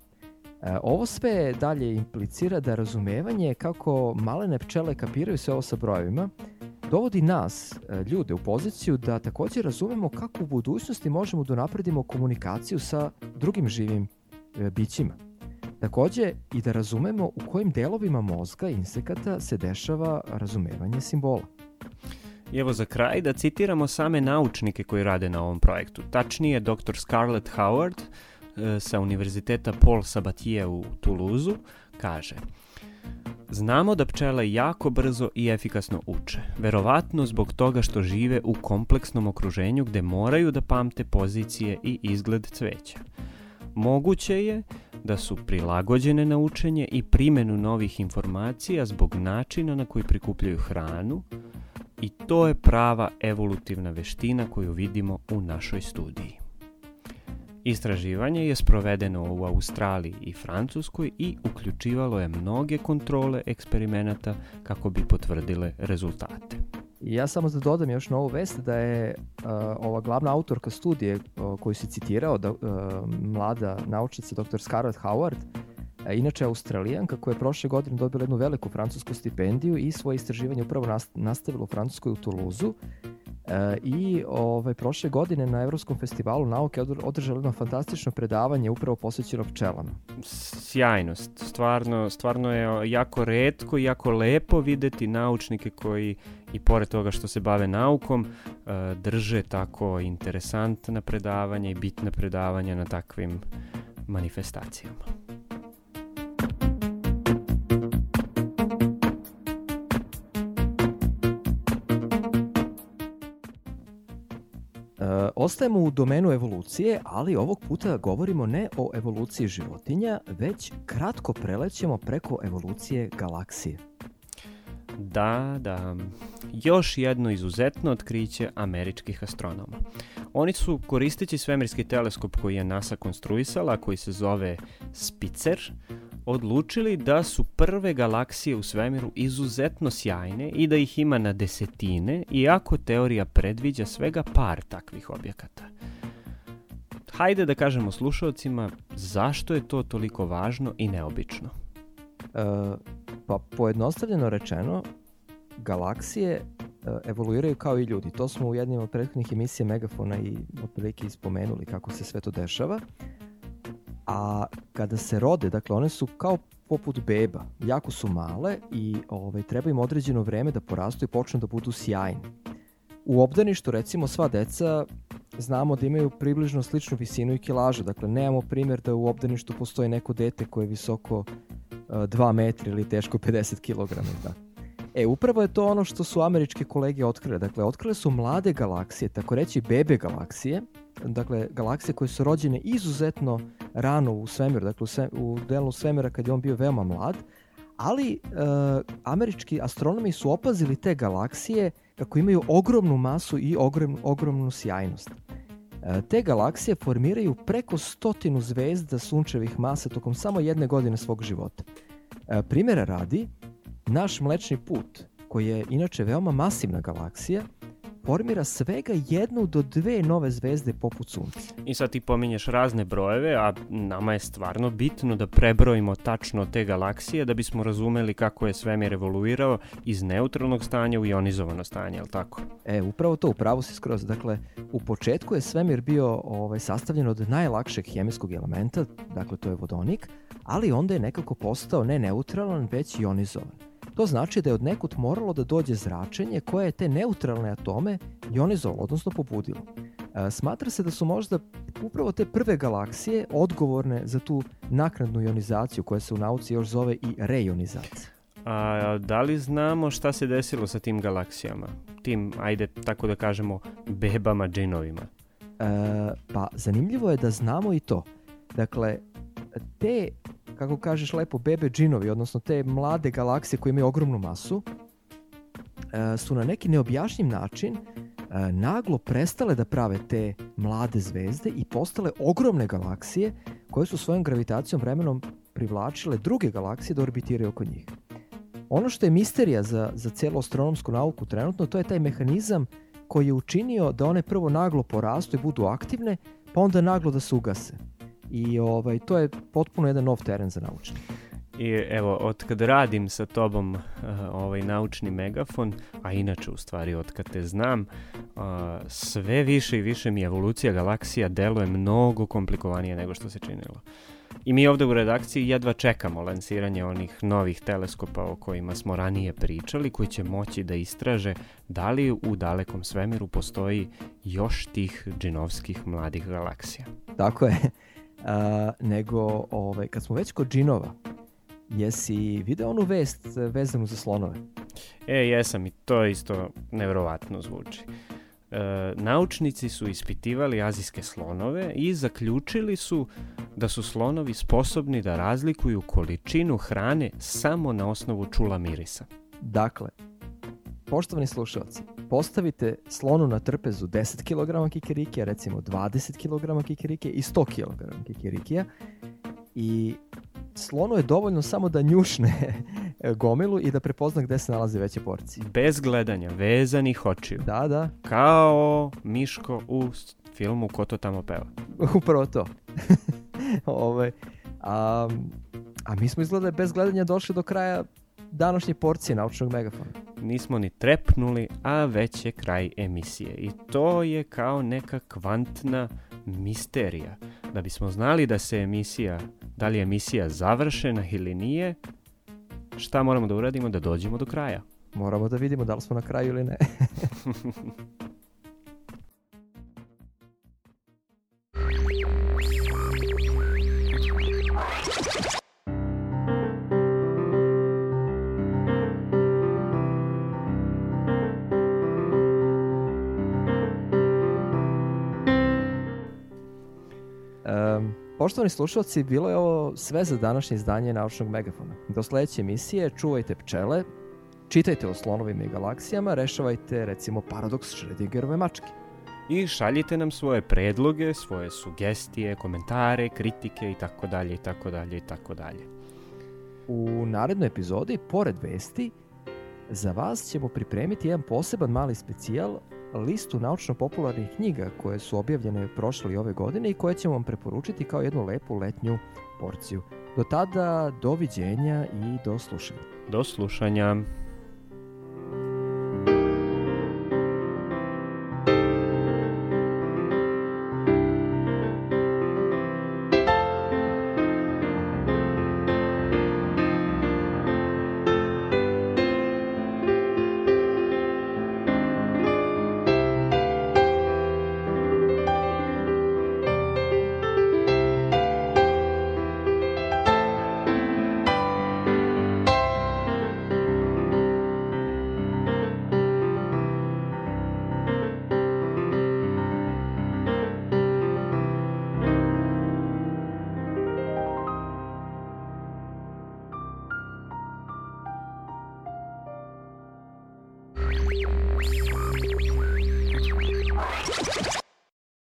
E, 0.63 0.77
ovo 0.83 1.07
sve 1.07 1.53
dalje 1.61 1.95
implicira 1.95 2.61
da 2.61 2.75
razumevanje 2.75 3.55
kako 3.55 4.15
malene 4.15 4.59
pčele 4.59 4.95
kapiraju 4.95 5.39
sve 5.39 5.53
ovo 5.53 5.63
sa 5.63 5.77
brojevima, 5.77 6.29
dovodi 6.93 7.23
nas, 7.23 7.73
e, 7.89 8.05
ljude, 8.11 8.35
u 8.35 8.39
poziciju 8.39 8.97
da 8.97 9.19
takođe 9.19 9.63
razumemo 9.63 10.09
kako 10.09 10.45
u 10.45 10.47
budućnosti 10.47 11.11
možemo 11.11 11.45
da 11.45 11.55
napredimo 11.55 12.03
komunikaciju 12.03 12.79
sa 12.79 13.11
drugim 13.37 13.69
živim 13.69 14.09
e, 14.59 14.71
bićima. 14.71 15.15
Takođe 15.81 16.33
i 16.55 16.61
da 16.63 16.73
razumemo 16.73 17.25
u 17.25 17.41
kojim 17.51 17.71
delovima 17.71 18.21
mozga 18.21 18.69
insekata 18.69 19.41
se 19.41 19.57
dešava 19.57 20.21
razumevanje 20.29 21.01
simbola. 21.01 21.43
I 22.53 22.59
evo 22.59 22.73
za 22.73 22.85
kraj 22.85 23.21
da 23.21 23.33
citiramo 23.33 23.87
same 23.87 24.21
naučnike 24.21 24.85
koji 24.85 25.05
rade 25.05 25.29
na 25.29 25.43
ovom 25.43 25.61
projektu. 25.61 26.03
Tačnije 26.11 26.61
dr. 26.61 26.97
Scarlett 26.97 27.51
Howard 27.57 28.01
e, 28.57 28.81
sa 28.81 29.01
Univerziteta 29.01 29.73
Paul 29.81 30.03
Sabatier 30.03 30.67
u 30.67 30.85
Toulouseu 31.01 31.57
kaže 32.01 32.37
Znamo 33.55 33.95
da 33.95 34.07
pčele 34.07 34.53
jako 34.53 34.91
brzo 34.91 35.29
i 35.35 35.49
efikasno 35.49 36.01
uče, 36.07 36.41
verovatno 36.59 37.27
zbog 37.27 37.53
toga 37.53 37.83
što 37.83 38.03
žive 38.03 38.41
u 38.45 38.55
kompleksnom 38.55 39.27
okruženju 39.27 39.85
gde 39.85 40.03
moraju 40.03 40.51
da 40.51 40.61
pamte 40.61 41.05
pozicije 41.05 41.79
i 41.83 41.99
izgled 42.03 42.47
cveća. 42.47 42.99
Moguće 43.75 44.45
je 44.45 44.63
da 45.05 45.17
su 45.17 45.37
prilagođene 45.37 46.25
na 46.25 46.39
učenje 46.39 46.89
i 46.93 47.03
primenu 47.03 47.57
novih 47.57 48.01
informacija 48.01 48.87
zbog 48.87 49.15
načina 49.15 49.75
na 49.75 49.85
koji 49.85 50.05
prikupljaju 50.05 50.59
hranu 50.59 51.23
i 52.01 52.09
to 52.09 52.49
je 52.49 52.55
prava 52.55 53.11
evolutivna 53.21 53.91
veština 53.91 54.47
koju 54.51 54.73
vidimo 54.73 55.19
u 55.31 55.41
našoj 55.41 55.81
studiji. 55.81 56.42
Istraživanje 57.65 58.47
je 58.47 58.55
sprovedeno 58.55 59.35
u 59.35 59.45
Australiji 59.45 60.15
i 60.21 60.33
Francuskoj 60.33 61.11
i 61.19 61.37
uključivalo 61.45 62.21
je 62.21 62.29
mnoge 62.29 62.79
kontrole 62.79 63.43
eksperimenata 63.47 64.35
kako 64.63 64.91
bi 64.91 65.05
potvrdile 65.09 65.73
rezultate. 65.79 66.57
Ja 67.01 67.27
samo 67.27 67.49
da 67.49 67.59
dodam 67.59 67.91
još 67.91 68.11
na 68.11 68.17
ovu 68.17 68.29
vest 68.29 68.61
da 68.61 68.77
je 68.77 69.15
uh, 69.15 69.51
ova 69.77 70.01
glavna 70.01 70.33
autorka 70.33 70.71
studije 70.71 71.15
uh, 71.17 71.61
koju 71.61 71.75
si 71.75 71.87
citirao, 71.87 72.39
da, 72.39 72.51
uh, 72.51 72.59
mlada 73.23 73.79
naučnica 73.87 74.43
dr. 74.43 74.61
Scarlett 74.61 74.99
Howard, 74.99 75.37
uh, 75.37 76.15
inače 76.15 76.45
australijanka 76.45 77.17
koja 77.17 77.35
je 77.35 77.39
prošle 77.39 77.69
godine 77.69 77.97
dobila 77.97 78.23
jednu 78.23 78.37
veliku 78.37 78.69
francusku 78.69 79.15
stipendiju 79.15 79.77
i 79.77 79.93
svoje 79.93 80.17
istraživanje 80.17 80.63
upravo 80.63 80.87
nas, 80.87 81.09
nastavila 81.15 81.65
u 81.65 81.67
Francuskoj 81.67 82.13
u 82.13 82.17
Toulouseu 82.17 82.75
E, 83.49 83.77
I 83.83 84.25
ovaj, 84.29 84.75
prošle 84.75 85.11
godine 85.11 85.47
na 85.47 85.63
Evropskom 85.63 85.99
festivalu 85.99 86.47
nauke 86.47 86.81
odr- 86.81 87.05
održala 87.05 87.39
jedno 87.39 87.53
fantastično 87.53 88.13
predavanje 88.13 88.71
upravo 88.71 88.97
posvećeno 88.97 89.45
pčelama. 89.45 89.91
Sjajno, 90.25 91.15
stvarno, 91.15 92.11
stvarno 92.11 92.53
je 92.53 92.91
jako 92.91 93.25
redko 93.25 93.79
i 93.79 93.85
jako 93.85 94.11
lepo 94.11 94.61
videti 94.61 95.07
naučnike 95.07 95.71
koji 95.71 96.17
i 96.53 96.61
pored 96.61 96.89
toga 96.89 97.11
što 97.11 97.29
se 97.29 97.41
bave 97.41 97.69
naukom 97.69 98.27
e, 98.27 98.95
drže 98.95 99.43
tako 99.43 100.01
interesantna 100.01 101.01
predavanja 101.01 101.71
i 101.71 101.75
bitna 101.75 102.11
predavanja 102.11 102.75
na 102.75 102.85
takvim 102.85 103.41
manifestacijama. 104.07 105.05
Ostajemo 115.43 115.81
u 115.81 115.91
domenu 115.91 116.33
evolucije, 116.33 117.01
ali 117.05 117.37
ovog 117.37 117.61
puta 117.69 117.97
govorimo 117.97 118.47
ne 118.47 118.69
o 118.77 118.91
evoluciji 118.95 119.49
životinja, 119.49 120.21
već 120.27 120.73
kratko 120.87 121.33
prelećemo 121.33 121.99
preko 121.99 122.39
evolucije 122.45 123.09
galaksije. 123.19 123.79
Da, 124.99 125.57
da. 125.61 125.97
Još 126.53 126.99
jedno 126.99 127.31
izuzetno 127.31 127.91
otkriće 127.91 128.51
američkih 128.55 129.23
astronoma. 129.23 129.77
Oni 130.33 130.53
su, 130.53 130.81
koristeći 130.87 131.39
svemirski 131.39 131.85
teleskop 131.85 132.37
koji 132.37 132.55
je 132.55 132.65
NASA 132.65 132.97
konstruisala, 132.97 133.77
koji 133.77 133.97
se 133.97 134.13
zove 134.13 134.57
Spitzer, 134.93 135.73
odlučili 136.27 136.97
da 136.97 137.23
su 137.23 137.45
prve 137.45 137.95
galaksije 137.95 138.57
u 138.57 138.63
svemiru 138.63 139.13
izuzetno 139.15 139.91
sjajne 139.91 140.51
i 140.51 140.67
da 140.67 140.77
ih 140.77 140.99
ima 140.99 141.19
na 141.19 141.33
desetine, 141.33 142.25
iako 142.31 142.77
teorija 142.77 143.25
predviđa 143.25 143.87
svega 143.87 144.23
par 144.23 144.63
takvih 144.63 145.11
objekata. 145.11 145.65
Hajde 147.13 147.47
da 147.47 147.55
kažemo 147.55 147.93
slušalcima 147.93 148.71
zašto 148.95 149.55
je 149.55 149.69
to 149.69 149.83
toliko 149.83 150.27
važno 150.27 150.75
i 150.79 150.89
neobično. 150.89 151.49
E, 151.49 152.45
pa 153.27 153.39
pojednostavljeno 153.57 154.29
rečeno, 154.29 154.83
galaksije 155.59 156.31
e, 156.31 156.43
evoluiraju 157.05 157.55
kao 157.55 157.79
i 157.79 157.85
ljudi. 157.85 158.11
To 158.11 158.29
smo 158.29 158.49
u 158.49 158.55
jednim 158.55 158.81
od 158.81 158.91
prethodnih 158.91 159.33
emisija 159.33 159.67
Megafona 159.67 160.17
i 160.19 160.37
otprilike 160.65 161.07
ispomenuli 161.07 161.67
kako 161.67 161.91
se 161.91 162.05
sve 162.05 162.21
to 162.21 162.31
dešava. 162.31 162.81
A 164.07 164.45
kada 164.73 164.97
se 164.97 165.21
rode, 165.21 165.51
dakle 165.51 165.77
one 165.77 165.89
su 165.89 166.07
kao 166.07 166.39
poput 166.69 167.01
beba, 167.01 167.45
jako 167.65 167.91
su 167.91 168.09
male 168.09 168.59
i 168.71 168.97
ovaj, 169.09 169.43
treba 169.43 169.71
im 169.71 169.79
određeno 169.79 170.23
vreme 170.23 170.51
da 170.51 170.61
porastu 170.61 171.05
i 171.05 171.09
počnu 171.09 171.41
da 171.41 171.47
budu 171.47 171.73
sjajni. 171.73 172.21
U 173.05 173.23
obdaništu 173.23 173.71
recimo 173.71 174.07
sva 174.07 174.29
deca 174.29 174.87
znamo 175.39 175.77
da 175.77 175.87
imaju 175.87 176.11
približno 176.11 176.63
sličnu 176.63 176.97
visinu 177.01 177.35
i 177.35 177.39
kilažu, 177.39 177.83
dakle 177.83 178.09
nemamo 178.09 178.41
primjer 178.41 178.81
da 178.81 178.95
u 178.95 179.07
obdaništu 179.07 179.53
postoji 179.59 179.89
neko 179.89 180.13
dete 180.13 180.45
koje 180.45 180.65
je 180.65 180.69
visoko 180.69 181.25
2 181.89 182.33
metra 182.33 182.71
ili 182.71 182.89
teško 182.89 183.19
50 183.19 183.61
kg. 183.61 183.95
Da. 184.23 184.52
E, 184.95 185.07
upravo 185.07 185.43
je 185.43 185.49
to 185.49 185.67
ono 185.67 185.85
što 185.85 186.05
su 186.05 186.23
američke 186.23 186.65
kolege 186.65 187.07
otkrile. 187.07 187.39
Dakle, 187.39 187.65
otkrile 187.65 187.95
su 187.95 188.11
mlade 188.11 188.53
galaksije, 188.53 189.09
tako 189.09 189.35
reći 189.35 189.61
bebe 189.61 189.97
galaksije, 189.97 190.63
dakle, 191.05 191.49
galaksije 191.51 191.95
koje 191.95 192.09
su 192.09 192.25
rođene 192.25 192.59
izuzetno 192.59 193.41
rano 193.75 194.13
u 194.13 194.27
svemiru, 194.27 194.65
dakle 194.65 194.85
u, 194.85 194.87
sve, 194.87 195.09
u 195.13 195.39
delu 195.49 195.73
svemira 195.73 196.11
kad 196.11 196.27
je 196.27 196.33
on 196.33 196.41
bio 196.41 196.55
veoma 196.55 196.83
mlad, 196.83 197.17
ali 197.77 198.13
e, 198.13 198.19
američki 199.05 199.61
astronomi 199.63 200.13
su 200.13 200.31
opazili 200.31 200.77
te 200.77 200.95
galaksije 200.95 201.71
kako 201.95 202.19
imaju 202.19 202.43
ogromnu 202.49 202.97
masu 202.97 203.39
i 203.39 203.57
ogrom, 203.59 203.99
ogromnu 204.03 204.51
sjajnost. 204.51 205.11
E, 205.11 206.03
te 206.09 206.23
galaksije 206.23 206.75
formiraju 206.75 207.35
preko 207.35 207.79
stotinu 207.79 208.41
zvezda 208.41 208.99
sunčevih 208.99 209.59
masa 209.59 209.89
tokom 209.89 210.15
samo 210.15 210.41
jedne 210.41 210.67
godine 210.67 210.97
svog 210.97 211.23
života. 211.23 211.65
E, 212.29 212.43
primjera 212.43 212.85
radi, 212.85 213.29
naš 213.87 214.21
mlečni 214.21 214.57
put, 214.57 215.05
koji 215.29 215.47
je 215.47 215.65
inače 215.71 216.05
veoma 216.05 216.33
masivna 216.33 216.81
galaksija, 216.81 217.43
formira 218.05 218.45
svega 218.45 218.93
jednu 219.09 219.47
do 219.47 219.63
dve 219.63 220.03
nove 220.03 220.31
zvezde 220.31 220.73
poput 220.73 221.09
Sunca. 221.09 221.41
I 221.67 221.75
sad 221.75 221.91
ti 221.91 222.01
pominješ 222.01 222.47
razne 222.47 222.85
brojeve, 222.85 223.35
a 223.35 223.53
nama 223.69 224.13
je 224.13 224.19
stvarno 224.19 224.71
bitno 224.71 225.17
da 225.17 225.27
prebrojimo 225.27 225.95
tačno 225.95 226.47
te 226.47 226.65
galaksije 226.65 227.25
da 227.25 227.35
bismo 227.35 227.63
razumeli 227.63 228.15
kako 228.15 228.47
je 228.47 228.55
svemir 228.55 228.93
evoluirao 228.93 229.59
iz 229.85 230.03
neutralnog 230.03 230.65
stanja 230.65 231.01
u 231.01 231.07
ionizovano 231.07 231.65
stanje, 231.65 231.97
je 231.97 232.03
li 232.03 232.09
tako? 232.09 232.41
E, 232.65 232.83
upravo 232.83 233.17
to, 233.17 233.29
upravo 233.29 233.63
si 233.63 233.75
skroz. 233.75 234.05
Dakle, 234.07 234.39
u 234.73 234.81
početku 234.81 235.35
je 235.35 235.41
svemir 235.41 235.81
bio 235.81 236.21
ovaj, 236.25 236.59
sastavljen 236.59 237.07
od 237.07 237.29
najlakšeg 237.29 237.87
hemijskog 237.95 238.33
elementa, 238.33 238.85
dakle 239.15 239.37
to 239.37 239.49
je 239.49 239.55
vodonik, 239.55 240.09
ali 240.45 240.73
onda 240.73 240.95
je 240.95 241.01
nekako 241.01 241.35
postao 241.35 241.85
ne 241.85 241.99
neutralan, 241.99 242.69
već 242.71 243.01
ionizovan. 243.01 243.72
To 243.95 244.07
znači 244.07 244.43
da 244.43 244.51
je 244.51 244.55
od 244.55 244.63
nekud 244.63 244.95
moralo 244.99 245.33
da 245.33 245.45
dođe 245.45 245.75
zračenje 245.75 246.41
koje 246.41 246.67
je 246.67 246.73
te 246.73 246.89
neutralne 246.89 247.51
atome 247.51 247.99
ionizovalo, 248.35 248.83
odnosno 248.83 249.13
pobudilo. 249.17 249.61
E, 250.15 250.31
smatra 250.31 250.71
se 250.71 250.83
da 250.83 250.91
su 250.91 251.05
možda 251.05 251.39
upravo 251.83 252.13
te 252.13 252.25
prve 252.25 252.57
galaksije 252.57 253.27
odgovorne 253.31 254.03
za 254.05 254.19
tu 254.19 254.43
naknadnu 254.71 255.23
ionizaciju 255.23 255.85
koja 255.85 256.01
se 256.01 256.15
u 256.15 256.17
nauci 256.17 256.55
još 256.55 256.69
zove 256.69 256.95
i 256.95 257.15
reionizacija. 257.19 258.11
A 258.45 258.99
da 258.99 259.23
li 259.23 259.39
znamo 259.39 259.91
šta 259.91 260.13
se 260.13 260.27
desilo 260.27 260.67
sa 260.67 260.79
tim 260.79 261.01
galaksijama? 261.01 261.67
Tim, 262.03 262.33
ajde 262.41 262.67
tako 262.67 263.07
da 263.07 263.15
kažemo, 263.15 263.61
bebama 263.87 264.49
džinovima? 264.49 265.03
E, 265.03 265.65
pa 266.33 266.49
zanimljivo 266.53 267.11
je 267.11 267.17
da 267.17 267.31
znamo 267.31 267.73
i 267.73 267.81
to. 267.81 268.03
Dakle, 268.55 268.99
te 269.79 270.09
kako 270.59 270.77
kažeš 270.77 271.13
lepo, 271.13 271.39
bebe 271.39 271.71
džinovi, 271.71 272.11
odnosno 272.11 272.41
te 272.41 272.63
mlade 272.63 273.11
galaksije 273.11 273.61
koje 273.61 273.71
imaju 273.71 273.87
ogromnu 273.87 274.19
masu, 274.19 274.63
e, 275.93 276.17
su 276.17 276.35
na 276.35 276.45
neki 276.45 276.69
neobjašnjiv 276.69 277.27
način 277.27 277.77
e, 277.77 278.53
naglo 278.53 278.99
prestale 278.99 279.55
da 279.55 279.65
prave 279.65 279.99
te 280.09 280.35
mlade 280.57 281.01
zvezde 281.01 281.51
i 281.57 281.65
postale 281.65 282.11
ogromne 282.19 282.67
galaksije 282.67 283.33
koje 283.71 283.87
su 283.87 283.97
svojom 283.97 284.23
gravitacijom 284.23 284.81
vremenom 284.81 285.23
privlačile 285.53 286.19
druge 286.19 286.51
galaksije 286.51 286.95
da 286.95 287.03
orbitiraju 287.03 287.49
oko 287.49 287.65
njih. 287.65 287.85
Ono 288.69 288.89
što 288.89 289.07
je 289.07 289.11
misterija 289.11 289.63
za, 289.63 289.91
za 289.95 290.11
cijelu 290.11 290.39
astronomsku 290.39 290.93
nauku 290.93 291.27
trenutno, 291.27 291.67
to 291.67 291.79
je 291.79 291.85
taj 291.85 291.99
mehanizam 291.99 292.67
koji 293.09 293.27
je 293.27 293.33
učinio 293.33 293.93
da 293.93 294.07
one 294.07 294.23
prvo 294.23 294.49
naglo 294.49 294.83
porastu 294.83 295.37
i 295.37 295.41
budu 295.43 295.65
aktivne, 295.65 296.17
pa 296.55 296.61
onda 296.61 296.81
naglo 296.81 297.11
da 297.11 297.21
se 297.21 297.35
ugase. 297.35 297.92
I 298.33 298.59
ovaj, 298.59 298.99
to 298.99 299.19
je 299.19 299.29
potpuno 299.53 299.89
jedan 299.89 300.05
nov 300.05 300.25
teren 300.25 300.51
za 300.51 300.61
naučnike. 300.61 301.13
I 301.59 301.69
evo, 301.91 302.17
od 302.17 302.45
kad 302.45 302.61
radim 302.61 303.09
sa 303.09 303.27
tobom 303.27 303.75
uh, 303.75 303.81
ovaj 304.33 304.63
naučni 304.63 305.11
megafon, 305.11 305.73
a 306.03 306.13
inače 306.13 306.51
u 306.51 306.57
stvari 306.57 306.95
od 306.95 307.13
kad 307.13 307.31
te 307.31 307.43
znam, 307.43 307.81
uh, 307.81 308.43
sve 308.89 309.43
više 309.43 309.79
i 309.79 309.83
više 309.83 310.11
mi 310.11 310.23
evolucija 310.23 310.73
galaksija 310.73 311.29
deluje 311.29 311.67
mnogo 311.67 312.27
komplikovanije 312.27 312.97
nego 312.97 313.15
što 313.15 313.31
se 313.31 313.39
činilo. 313.39 313.81
I 314.45 314.53
mi 314.53 314.67
ovde 314.67 314.85
u 314.85 314.95
redakciji 314.95 315.49
jedva 315.49 315.73
čekamo 315.73 316.23
lansiranje 316.23 316.85
onih 316.85 317.19
novih 317.23 317.61
teleskopa 317.61 318.23
o 318.23 318.37
kojima 318.37 318.75
smo 318.75 318.97
ranije 318.97 319.33
pričali, 319.33 319.91
koji 319.91 320.07
će 320.07 320.25
moći 320.25 320.63
da 320.63 320.75
istraže 320.75 321.35
da 321.69 321.91
li 321.91 322.11
u 322.11 322.37
dalekom 322.37 322.85
svemiru 322.85 323.27
postoji 323.27 323.89
još 324.25 324.67
tih 324.67 325.09
džinovskih 325.19 325.87
mladih 325.87 326.27
galaksija. 326.27 326.87
Tako 327.17 327.47
je. 327.47 327.57
Nego 328.81 329.47
ovaj, 329.51 329.89
kad 329.89 330.03
smo 330.03 330.17
već 330.17 330.33
kod 330.33 330.49
džinova, 330.49 330.95
jesi 331.69 332.43
video 332.47 332.71
onu 332.71 332.83
vest 332.83 333.27
vezanu 333.37 333.87
za 333.87 333.97
slonove? 333.97 334.35
E, 335.07 335.17
jesam 335.17 335.67
i 335.67 335.71
to 335.71 336.07
isto 336.07 336.49
nevrovatno 336.71 337.43
zvuči. 337.43 337.81
E, 338.51 338.59
naučnici 338.97 339.69
su 339.69 339.89
ispitivali 339.89 340.63
azijske 340.63 341.03
slonove 341.03 341.73
i 341.75 341.95
zaključili 341.95 342.77
su 342.77 343.07
da 343.57 343.69
su 343.69 343.83
slonovi 343.83 344.35
sposobni 344.35 345.03
da 345.03 345.17
razlikuju 345.17 345.81
količinu 345.81 346.57
hrane 346.57 347.11
samo 347.19 347.73
na 347.73 347.89
osnovu 347.89 348.27
čula 348.27 348.59
mirisa. 348.59 349.05
Dakle, 349.41 349.89
poštovani 350.85 351.27
slušalci, 351.27 351.83
postavite 352.13 352.75
slonu 352.89 353.27
na 353.27 353.41
trpezu 353.41 353.87
10 353.87 354.23
kg 354.23 354.73
kikirikija, 354.73 355.25
recimo 355.25 355.61
20 355.61 356.17
kg 356.17 356.67
kikirikija 356.67 357.13
i 357.13 357.23
100 357.23 357.45
kg 357.45 358.05
kikirikija 358.07 358.65
i 359.55 359.95
slonu 360.55 360.95
je 360.95 361.03
dovoljno 361.03 361.43
samo 361.43 361.69
da 361.69 361.83
njušne 361.83 362.33
gomilu 363.23 363.61
i 363.61 363.71
da 363.71 363.81
prepozna 363.81 364.23
gde 364.23 364.39
se 364.39 364.53
nalaze 364.53 364.79
veće 364.79 365.01
porcije. 365.01 365.45
Bez 365.55 365.81
gledanja, 365.81 366.31
vezanih 366.37 367.07
očiju. 367.07 367.41
Da, 367.47 367.69
da, 367.69 367.91
Kao 368.03 368.91
Miško 369.03 369.63
u 369.69 369.85
filmu 370.35 370.69
Ko 370.69 370.85
to 370.85 370.97
tamo 370.97 371.23
peva. 371.23 371.47
upravo 371.99 372.27
to. 372.27 372.47
Ove, 373.67 374.13
a, 374.61 375.09
a 375.85 375.95
mi 375.95 376.09
smo 376.09 376.23
izgleda 376.23 376.51
bez 376.51 376.73
gledanja 376.73 377.05
došli 377.05 377.35
do 377.35 377.43
kraja 377.43 377.85
današnje 378.33 378.75
porcije 378.75 379.17
naučnog 379.17 379.53
megafona. 379.53 379.91
Nismo 380.21 380.59
ni 380.59 380.71
trepnuli, 380.71 381.49
a 381.63 381.85
već 381.85 382.25
je 382.25 382.33
kraj 382.33 382.71
emisije. 382.77 383.35
I 383.35 383.51
to 383.73 384.03
je 384.03 384.25
kao 384.25 384.63
neka 384.63 384.99
kvantna 384.99 385.89
misterija. 386.27 387.17
Da 387.55 387.63
bismo 387.63 387.91
znali 387.91 388.27
da 388.27 388.39
se 388.39 388.59
emisija, 388.59 389.21
da 389.57 389.69
li 389.69 389.79
je 389.79 389.83
emisija 389.83 390.29
završena 390.29 391.05
ili 391.11 391.35
nije, 391.35 391.75
šta 392.77 393.03
moramo 393.03 393.27
da 393.27 393.35
uradimo 393.35 393.69
da 393.69 393.81
dođemo 393.81 394.19
do 394.19 394.27
kraja. 394.27 394.63
Moramo 394.95 395.29
da 395.29 395.37
vidimo 395.37 395.65
da 395.65 395.75
li 395.75 395.81
smo 395.81 395.97
na 395.97 396.03
kraju 396.03 396.29
ili 396.29 396.45
ne. 396.45 396.57
poštovani 418.43 418.51
slušalci, 418.51 419.03
bilo 419.03 419.31
je 419.31 419.37
ovo 419.37 419.77
sve 419.77 420.05
za 420.05 420.17
današnje 420.17 420.55
izdanje 420.55 420.93
Naučnog 420.93 421.29
megafona. 421.29 421.75
Do 421.89 422.03
sledeće 422.03 422.41
emisije 422.41 422.91
čuvajte 422.91 423.35
pčele, 423.35 423.85
čitajte 424.49 424.89
o 424.89 424.95
slonovima 424.95 425.45
i 425.45 425.49
galaksijama, 425.49 426.15
rešavajte 426.15 426.87
recimo 426.87 427.21
paradoks 427.21 427.69
Schrödingerove 427.69 428.37
mačke. 428.37 428.67
I 429.29 429.47
šaljite 429.47 429.97
nam 429.97 430.11
svoje 430.11 430.43
predloge, 430.43 431.15
svoje 431.15 431.51
sugestije, 431.51 432.35
komentare, 432.35 433.09
kritike 433.09 433.71
i 433.71 433.75
tako 433.75 434.07
dalje 434.07 434.35
i 434.35 434.39
tako 434.39 434.71
dalje 434.71 434.97
i 434.97 435.07
tako 435.07 435.35
dalje. 435.35 435.67
U 436.69 437.07
narednoj 437.07 437.47
epizodi, 437.47 437.99
pored 438.11 438.37
vesti, 438.43 438.91
za 439.71 439.93
vas 439.93 440.31
ćemo 440.31 440.49
pripremiti 440.49 441.09
jedan 441.09 441.23
poseban 441.23 441.71
mali 441.71 441.95
specijal, 441.95 442.59
listu 442.95 443.41
naučno-popularnih 443.41 444.37
knjiga 444.37 444.71
koje 444.83 444.99
su 444.99 445.19
objavljene 445.19 445.69
prošle 445.77 446.13
i 446.13 446.17
ove 446.17 446.33
godine 446.33 446.71
i 446.71 446.75
koje 446.75 446.95
ćemo 446.95 447.15
vam 447.15 447.25
preporučiti 447.25 447.85
kao 447.85 448.03
jednu 448.03 448.25
lepu 448.25 448.55
letnju 448.55 448.99
porciju. 449.41 449.83
Do 450.17 450.25
tada, 450.25 450.93
doviđenja 451.03 451.87
i 451.87 452.19
do 452.25 452.39
slušanja. 452.39 452.81
Do 453.11 453.25
slušanja. 453.25 453.97